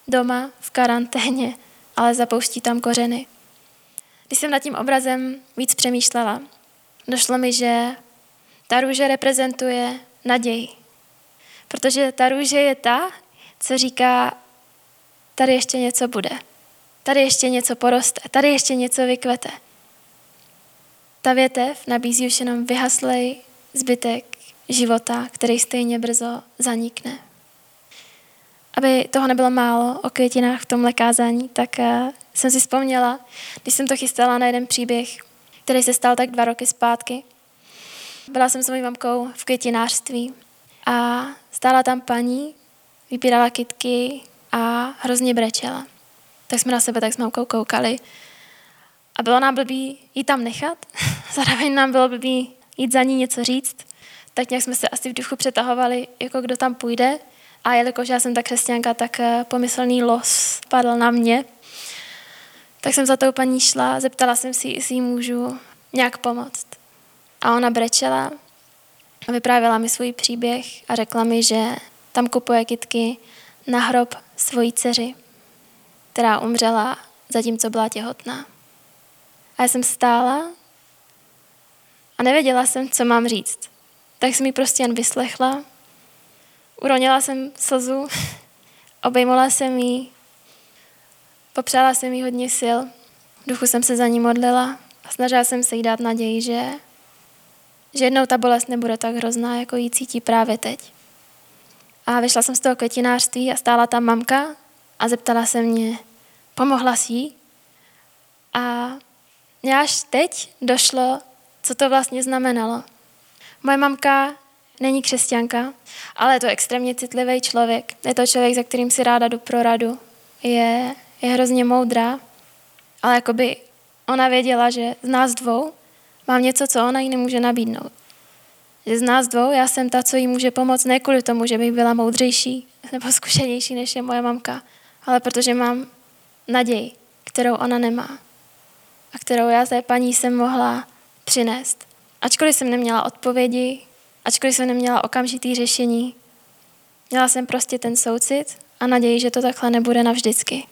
doma, 0.08 0.50
v 0.60 0.70
karanténě, 0.70 1.54
ale 1.96 2.14
zapouští 2.14 2.60
tam 2.60 2.80
kořeny. 2.80 3.26
Když 4.26 4.38
jsem 4.38 4.50
nad 4.50 4.62
tím 4.62 4.74
obrazem 4.74 5.36
víc 5.56 5.74
přemýšlela, 5.74 6.42
došlo 7.08 7.38
mi, 7.38 7.52
že 7.52 7.88
ta 8.66 8.80
růže 8.80 9.08
reprezentuje 9.08 10.00
naději. 10.24 10.81
Protože 11.68 12.12
ta 12.12 12.28
růže 12.28 12.60
je 12.60 12.74
ta, 12.74 13.10
co 13.60 13.78
říká, 13.78 14.38
tady 15.34 15.52
ještě 15.52 15.78
něco 15.78 16.08
bude. 16.08 16.30
Tady 17.02 17.20
ještě 17.20 17.50
něco 17.50 17.76
poroste, 17.76 18.20
tady 18.30 18.48
ještě 18.48 18.74
něco 18.74 19.06
vykvete. 19.06 19.48
Ta 21.22 21.32
větev 21.32 21.86
nabízí 21.86 22.26
už 22.26 22.40
jenom 22.40 22.66
vyhaslej 22.66 23.36
zbytek 23.74 24.24
života, 24.68 25.28
který 25.32 25.58
stejně 25.58 25.98
brzo 25.98 26.42
zanikne. 26.58 27.18
Aby 28.74 29.08
toho 29.10 29.26
nebylo 29.26 29.50
málo 29.50 30.00
o 30.00 30.10
květinách 30.10 30.60
v 30.60 30.66
tom 30.66 30.84
lekázání, 30.84 31.48
tak 31.48 31.78
eh, 31.78 32.12
jsem 32.34 32.50
si 32.50 32.60
vzpomněla, 32.60 33.20
když 33.62 33.74
jsem 33.74 33.88
to 33.88 33.96
chystala 33.96 34.38
na 34.38 34.46
jeden 34.46 34.66
příběh, 34.66 35.16
který 35.64 35.82
se 35.82 35.94
stal 35.94 36.16
tak 36.16 36.30
dva 36.30 36.44
roky 36.44 36.66
zpátky. 36.66 37.22
Byla 38.28 38.48
jsem 38.48 38.62
s 38.62 38.68
mojí 38.68 38.82
mamkou 38.82 39.28
v 39.34 39.44
květinářství 39.44 40.34
a 40.86 41.26
stála 41.50 41.82
tam 41.82 42.00
paní, 42.00 42.54
vypírala 43.10 43.50
kytky 43.50 44.20
a 44.52 44.94
hrozně 44.98 45.34
brečela. 45.34 45.86
Tak 46.46 46.60
jsme 46.60 46.72
na 46.72 46.80
sebe 46.80 47.00
tak 47.00 47.12
s 47.12 47.16
mamkou 47.16 47.44
koukali. 47.44 47.96
A 49.16 49.22
bylo 49.22 49.40
nám 49.40 49.54
blbý 49.54 49.98
jí 50.14 50.24
tam 50.24 50.44
nechat, 50.44 50.86
zároveň 51.34 51.74
nám 51.74 51.92
bylo 51.92 52.08
blbý 52.08 52.52
jít 52.76 52.92
za 52.92 53.02
ní 53.02 53.16
něco 53.16 53.44
říct, 53.44 53.76
tak 54.34 54.50
nějak 54.50 54.62
jsme 54.62 54.74
se 54.74 54.88
asi 54.88 55.10
v 55.10 55.14
duchu 55.14 55.36
přetahovali, 55.36 56.08
jako 56.20 56.40
kdo 56.40 56.56
tam 56.56 56.74
půjde. 56.74 57.18
A 57.64 57.74
jelikož 57.74 58.08
já 58.08 58.20
jsem 58.20 58.34
ta 58.34 58.42
křesťanka, 58.42 58.94
tak 58.94 59.20
eh, 59.20 59.44
pomyslný 59.48 60.02
los 60.02 60.60
padl 60.68 60.96
na 60.96 61.10
mě. 61.10 61.44
Tak 62.80 62.94
jsem 62.94 63.06
za 63.06 63.16
tou 63.16 63.32
paní 63.32 63.60
šla, 63.60 64.00
zeptala 64.00 64.36
jsem 64.36 64.54
si, 64.54 64.68
jestli 64.68 64.94
jí 64.94 65.00
můžu 65.00 65.58
nějak 65.92 66.18
pomoct. 66.18 66.66
A 67.40 67.56
ona 67.56 67.70
brečela 67.70 68.30
a 69.28 69.32
vyprávěla 69.32 69.78
mi 69.78 69.88
svůj 69.88 70.12
příběh 70.12 70.90
a 70.90 70.94
řekla 70.94 71.24
mi, 71.24 71.42
že 71.42 71.76
tam 72.12 72.26
kupuje 72.26 72.64
kitky 72.64 73.16
na 73.66 73.78
hrob 73.78 74.14
svojí 74.36 74.72
dceři, 74.72 75.14
která 76.12 76.38
umřela 76.38 76.98
zatímco 77.28 77.70
byla 77.70 77.88
těhotná. 77.88 78.46
A 79.58 79.62
já 79.62 79.68
jsem 79.68 79.82
stála 79.82 80.50
a 82.18 82.22
nevěděla 82.22 82.66
jsem, 82.66 82.88
co 82.88 83.04
mám 83.04 83.28
říct. 83.28 83.58
Tak 84.18 84.34
jsem 84.34 84.44
mi 84.44 84.52
prostě 84.52 84.82
jen 84.82 84.94
vyslechla. 84.94 85.64
Uronila 86.82 87.20
jsem 87.20 87.52
slzu, 87.56 88.08
obejmula 89.04 89.50
jsem 89.50 89.78
jí, 89.78 90.12
popřála 91.52 91.94
jsem 91.94 92.12
jí 92.12 92.22
hodně 92.22 92.50
sil, 92.60 92.78
v 93.42 93.48
duchu 93.48 93.66
jsem 93.66 93.82
se 93.82 93.96
za 93.96 94.06
ní 94.06 94.20
modlila 94.20 94.78
a 95.04 95.08
snažila 95.10 95.44
jsem 95.44 95.62
se 95.62 95.76
jí 95.76 95.82
dát 95.82 96.00
naději, 96.00 96.42
že, 96.42 96.70
že 97.94 98.04
jednou 98.04 98.26
ta 98.26 98.38
bolest 98.38 98.68
nebude 98.68 98.96
tak 98.96 99.14
hrozná, 99.14 99.56
jako 99.56 99.76
ji 99.76 99.90
cítí 99.90 100.20
právě 100.20 100.58
teď. 100.58 100.92
A 102.06 102.20
vyšla 102.20 102.42
jsem 102.42 102.54
z 102.54 102.60
toho 102.60 102.76
květinářství 102.76 103.52
a 103.52 103.56
stála 103.56 103.86
tam 103.86 104.04
mamka 104.04 104.46
a 104.98 105.08
zeptala 105.08 105.46
se 105.46 105.62
mě, 105.62 105.98
pomohla 106.54 106.96
si 106.96 107.12
jí? 107.12 107.34
A 108.54 108.92
mě 109.62 109.78
až 109.78 110.02
teď 110.10 110.54
došlo, 110.60 111.20
co 111.62 111.74
to 111.74 111.88
vlastně 111.88 112.22
znamenalo. 112.22 112.82
Moje 113.62 113.76
mamka 113.76 114.34
není 114.80 115.02
křesťanka, 115.02 115.72
ale 116.16 116.34
je 116.34 116.40
to 116.40 116.46
extrémně 116.46 116.94
citlivý 116.94 117.40
člověk. 117.40 117.94
Je 118.04 118.14
to 118.14 118.26
člověk, 118.26 118.54
za 118.54 118.62
kterým 118.62 118.90
si 118.90 119.02
ráda 119.02 119.28
jdu 119.28 119.38
pro 119.38 119.62
radu. 119.62 119.98
Je, 120.42 120.94
je 121.22 121.30
hrozně 121.30 121.64
moudrá, 121.64 122.18
ale 123.02 123.14
jakoby 123.14 123.56
ona 124.08 124.28
věděla, 124.28 124.70
že 124.70 124.94
z 125.02 125.08
nás 125.08 125.34
dvou 125.34 125.72
mám 126.28 126.42
něco, 126.42 126.66
co 126.66 126.88
ona 126.88 127.00
jí 127.00 127.08
nemůže 127.08 127.40
nabídnout. 127.40 127.92
Že 128.86 128.98
z 128.98 129.02
nás 129.02 129.28
dvou 129.28 129.52
já 129.52 129.68
jsem 129.68 129.90
ta, 129.90 130.02
co 130.02 130.16
jí 130.16 130.26
může 130.26 130.50
pomoct, 130.50 130.84
ne 130.84 131.00
kvůli 131.00 131.22
tomu, 131.22 131.46
že 131.46 131.58
bych 131.58 131.72
byla 131.72 131.94
moudřejší 131.94 132.68
nebo 132.92 133.12
zkušenější 133.12 133.74
než 133.74 133.96
je 133.96 134.02
moje 134.02 134.22
mamka, 134.22 134.62
ale 135.06 135.20
protože 135.20 135.54
mám 135.54 135.86
naději, 136.48 136.92
kterou 137.24 137.54
ona 137.54 137.78
nemá 137.78 138.18
a 139.12 139.18
kterou 139.18 139.48
já 139.48 139.66
té 139.66 139.82
paní 139.82 140.14
jsem 140.14 140.36
mohla 140.36 140.88
přinést. 141.24 141.86
Ačkoliv 142.20 142.56
jsem 142.56 142.70
neměla 142.70 143.04
odpovědi, 143.04 143.80
ačkoliv 144.24 144.54
jsem 144.56 144.68
neměla 144.68 145.04
okamžitý 145.04 145.54
řešení, 145.54 146.14
měla 147.10 147.28
jsem 147.28 147.46
prostě 147.46 147.78
ten 147.78 147.96
soucit 147.96 148.58
a 148.80 148.86
naději, 148.86 149.20
že 149.20 149.30
to 149.30 149.42
takhle 149.42 149.70
nebude 149.70 150.02
navždycky. 150.02 150.66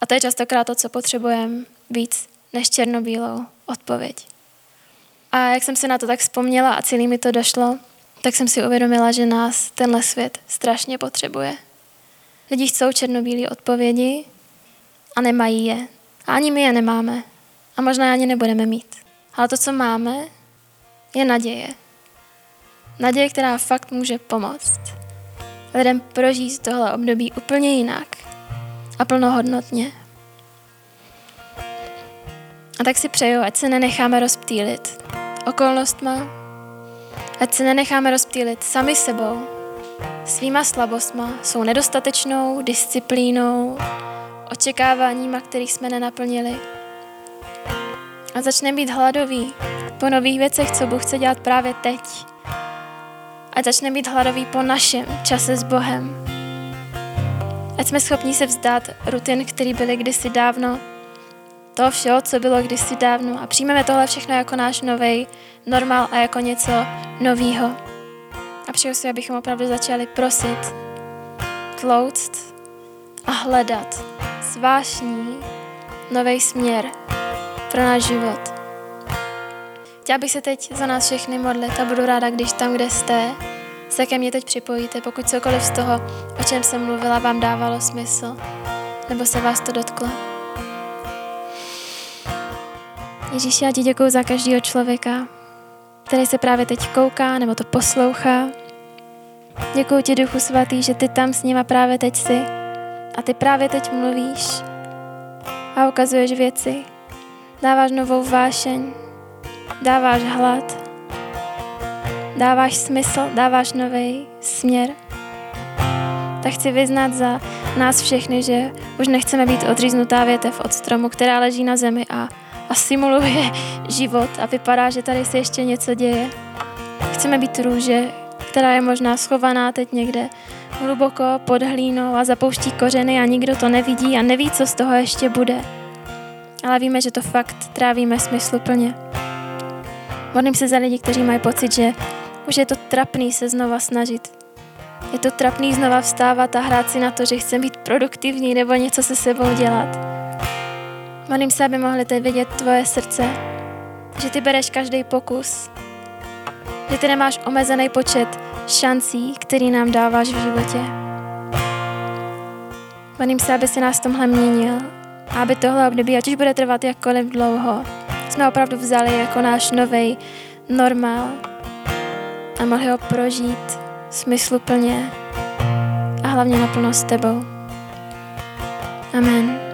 A 0.00 0.06
to 0.06 0.14
je 0.14 0.20
častokrát 0.20 0.66
to, 0.66 0.74
co 0.74 0.88
potřebujeme 0.88 1.64
víc 1.90 2.28
než 2.52 2.70
černobílou 2.70 3.46
odpověď. 3.66 4.33
A 5.34 5.38
jak 5.38 5.62
jsem 5.62 5.76
se 5.76 5.88
na 5.88 5.98
to 5.98 6.06
tak 6.06 6.20
vzpomněla 6.20 6.74
a 6.74 6.82
celý 6.82 7.08
mi 7.08 7.18
to 7.18 7.30
došlo, 7.30 7.78
tak 8.22 8.34
jsem 8.34 8.48
si 8.48 8.66
uvědomila, 8.66 9.12
že 9.12 9.26
nás 9.26 9.70
tenhle 9.70 10.02
svět 10.02 10.38
strašně 10.46 10.98
potřebuje. 10.98 11.56
Lidi 12.50 12.66
chcou 12.66 12.92
černobílé 12.92 13.48
odpovědi 13.48 14.24
a 15.16 15.20
nemají 15.20 15.66
je. 15.66 15.88
A 16.26 16.34
ani 16.34 16.50
my 16.50 16.62
je 16.62 16.72
nemáme. 16.72 17.22
A 17.76 17.82
možná 17.82 18.12
ani 18.12 18.26
nebudeme 18.26 18.66
mít. 18.66 18.96
Ale 19.34 19.48
to, 19.48 19.56
co 19.56 19.72
máme, 19.72 20.16
je 21.14 21.24
naděje. 21.24 21.68
Naděje, 22.98 23.28
která 23.28 23.58
fakt 23.58 23.90
může 23.90 24.18
pomoct 24.18 24.80
lidem 25.74 26.00
prožít 26.00 26.58
tohle 26.58 26.92
období 26.92 27.32
úplně 27.32 27.74
jinak 27.74 28.16
a 28.98 29.04
plnohodnotně. 29.04 29.92
A 32.80 32.84
tak 32.84 32.98
si 32.98 33.08
přeju, 33.08 33.42
ať 33.42 33.56
se 33.56 33.68
nenecháme 33.68 34.20
rozptýlit 34.20 35.04
okolnostma, 35.46 36.16
ať 37.40 37.52
se 37.52 37.64
nenecháme 37.64 38.10
rozptýlit 38.10 38.62
sami 38.62 38.96
sebou, 38.96 39.46
svýma 40.24 40.64
slabostma, 40.64 41.30
svou 41.42 41.62
nedostatečnou 41.62 42.62
disciplínou, 42.62 43.78
očekáváníma, 44.52 45.40
kterých 45.40 45.72
jsme 45.72 45.88
nenaplnili. 45.88 46.56
A 48.34 48.42
začneme 48.42 48.76
být 48.76 48.90
hladový 48.90 49.52
po 50.00 50.10
nových 50.10 50.38
věcech, 50.38 50.70
co 50.70 50.86
Bůh 50.86 51.02
chce 51.02 51.18
dělat 51.18 51.40
právě 51.40 51.74
teď. 51.74 52.00
A 53.52 53.62
začneme 53.64 53.94
být 53.94 54.06
hladový 54.06 54.46
po 54.46 54.62
našem 54.62 55.06
čase 55.24 55.56
s 55.56 55.62
Bohem. 55.62 56.24
Ať 57.78 57.86
jsme 57.86 58.00
schopni 58.00 58.34
se 58.34 58.46
vzdát 58.46 58.82
rutin, 59.06 59.44
které 59.44 59.74
byly 59.74 59.96
kdysi 59.96 60.30
dávno, 60.30 60.78
toho 61.74 61.90
všeho, 61.90 62.22
co 62.22 62.40
bylo 62.40 62.62
kdysi 62.62 62.96
dávno 62.96 63.42
a 63.42 63.46
přijmeme 63.46 63.84
tohle 63.84 64.06
všechno 64.06 64.34
jako 64.34 64.56
náš 64.56 64.80
nový 64.80 65.26
normál 65.66 66.08
a 66.12 66.16
jako 66.16 66.40
něco 66.40 66.72
novýho. 67.20 67.70
A 68.68 68.72
přeju 68.72 68.94
si, 68.94 69.08
abychom 69.08 69.36
opravdu 69.36 69.66
začali 69.66 70.06
prosit, 70.06 70.74
tlouct 71.80 72.54
a 73.24 73.32
hledat 73.32 74.04
zvláštní 74.40 75.36
nový 76.10 76.40
směr 76.40 76.90
pro 77.70 77.82
náš 77.82 78.02
život. 78.02 78.54
Chtěla 80.02 80.18
bych 80.18 80.30
se 80.30 80.40
teď 80.40 80.72
za 80.74 80.86
nás 80.86 81.06
všechny 81.06 81.38
modlit 81.38 81.80
a 81.80 81.84
budu 81.84 82.06
ráda, 82.06 82.30
když 82.30 82.52
tam, 82.52 82.72
kde 82.72 82.90
jste, 82.90 83.30
se 83.88 84.06
ke 84.06 84.18
mně 84.18 84.32
teď 84.32 84.44
připojíte, 84.44 85.00
pokud 85.00 85.28
cokoliv 85.28 85.62
z 85.62 85.70
toho, 85.70 86.00
o 86.40 86.44
čem 86.44 86.62
jsem 86.62 86.84
mluvila, 86.84 87.18
vám 87.18 87.40
dávalo 87.40 87.80
smysl, 87.80 88.36
nebo 89.08 89.26
se 89.26 89.40
vás 89.40 89.60
to 89.60 89.72
dotklo. 89.72 90.33
Ježíši, 93.34 93.64
já 93.64 93.72
ti 93.72 93.82
děkuji 93.82 94.10
za 94.10 94.22
každého 94.22 94.60
člověka, 94.60 95.28
který 96.06 96.26
se 96.26 96.38
právě 96.38 96.66
teď 96.66 96.88
kouká 96.88 97.38
nebo 97.38 97.54
to 97.54 97.64
poslouchá. 97.64 98.46
Děkuji 99.74 100.02
ti, 100.02 100.14
Duchu 100.14 100.40
Svatý, 100.40 100.82
že 100.82 100.94
ty 100.94 101.08
tam 101.08 101.32
s 101.32 101.42
nima 101.42 101.64
právě 101.64 101.98
teď 101.98 102.16
jsi 102.16 102.42
a 103.18 103.22
ty 103.22 103.34
právě 103.34 103.68
teď 103.68 103.92
mluvíš 103.92 104.62
a 105.76 105.88
ukazuješ 105.88 106.32
věci. 106.32 106.76
Dáváš 107.62 107.90
novou 107.90 108.24
vášeň, 108.24 108.92
dáváš 109.82 110.22
hlad, 110.22 110.90
dáváš 112.36 112.76
smysl, 112.76 113.30
dáváš 113.34 113.72
nový 113.72 114.26
směr. 114.40 114.90
Tak 116.42 116.52
chci 116.52 116.72
vyznat 116.72 117.12
za 117.12 117.40
nás 117.78 118.02
všechny, 118.02 118.42
že 118.42 118.70
už 119.00 119.08
nechceme 119.08 119.46
být 119.46 119.64
odříznutá 119.70 120.24
větev 120.24 120.60
od 120.60 120.72
stromu, 120.72 121.08
která 121.08 121.38
leží 121.38 121.64
na 121.64 121.76
zemi 121.76 122.06
a 122.10 122.28
a 122.68 122.74
simuluje 122.74 123.50
život 123.88 124.30
a 124.38 124.46
vypadá, 124.46 124.90
že 124.90 125.02
tady 125.02 125.24
se 125.24 125.38
ještě 125.38 125.64
něco 125.64 125.94
děje. 125.94 126.30
Chceme 127.12 127.38
být 127.38 127.58
růže, 127.58 128.04
která 128.48 128.72
je 128.72 128.80
možná 128.80 129.16
schovaná 129.16 129.72
teď 129.72 129.92
někde 129.92 130.28
hluboko 130.70 131.24
pod 131.44 131.62
hlínou 131.62 132.14
a 132.14 132.24
zapouští 132.24 132.72
kořeny 132.72 133.20
a 133.20 133.26
nikdo 133.26 133.56
to 133.56 133.68
nevidí 133.68 134.16
a 134.16 134.22
neví, 134.22 134.50
co 134.50 134.66
z 134.66 134.74
toho 134.74 134.94
ještě 134.94 135.28
bude. 135.28 135.60
Ale 136.64 136.78
víme, 136.78 137.00
že 137.00 137.10
to 137.10 137.22
fakt 137.22 137.56
trávíme 137.72 138.18
smysluplně. 138.18 138.94
Modlím 140.34 140.54
se 140.54 140.68
za 140.68 140.78
lidi, 140.78 140.98
kteří 140.98 141.22
mají 141.22 141.38
pocit, 141.38 141.72
že 141.72 141.92
už 142.48 142.56
je 142.56 142.66
to 142.66 142.74
trapný 142.76 143.32
se 143.32 143.48
znova 143.48 143.80
snažit. 143.80 144.32
Je 145.12 145.18
to 145.18 145.30
trapný 145.30 145.74
znova 145.74 146.00
vstávat 146.00 146.56
a 146.56 146.60
hrát 146.60 146.90
si 146.90 147.00
na 147.00 147.10
to, 147.10 147.24
že 147.24 147.38
chcem 147.38 147.60
být 147.60 147.76
produktivní 147.76 148.54
nebo 148.54 148.74
něco 148.74 149.02
se 149.02 149.16
sebou 149.16 149.54
dělat. 149.54 150.23
Modlím 151.28 151.50
se, 151.50 151.64
aby 151.64 151.78
mohli 151.78 152.04
teď 152.04 152.22
vidět 152.22 152.48
tvoje 152.48 152.86
srdce, 152.86 153.24
že 154.18 154.30
ty 154.30 154.40
bereš 154.40 154.70
každý 154.70 155.04
pokus, 155.04 155.70
že 156.90 156.98
ty 156.98 157.08
nemáš 157.08 157.40
omezený 157.46 157.88
počet 157.88 158.40
šancí, 158.68 159.34
který 159.38 159.70
nám 159.70 159.92
dáváš 159.92 160.28
v 160.28 160.42
životě. 160.42 160.78
Modlím 163.18 163.38
se, 163.38 163.54
aby 163.54 163.68
si 163.68 163.80
nás 163.80 164.00
tomhle 164.00 164.26
měnil 164.26 164.74
a 165.30 165.42
aby 165.42 165.56
tohle 165.56 165.88
období, 165.88 166.16
ať 166.16 166.28
už 166.28 166.34
bude 166.34 166.54
trvat 166.54 166.84
jakkoliv 166.84 167.26
dlouho, 167.26 167.84
jsme 168.30 168.48
opravdu 168.48 168.76
vzali 168.76 169.18
jako 169.18 169.42
náš 169.42 169.70
nový 169.70 170.18
normál 170.68 171.28
a 172.60 172.64
mohli 172.64 172.86
ho 172.86 172.98
prožít 172.98 173.78
smysluplně 174.10 175.10
a 176.22 176.28
hlavně 176.28 176.58
naplno 176.58 176.92
s 176.92 177.04
tebou. 177.04 177.44
Amen. 179.18 179.73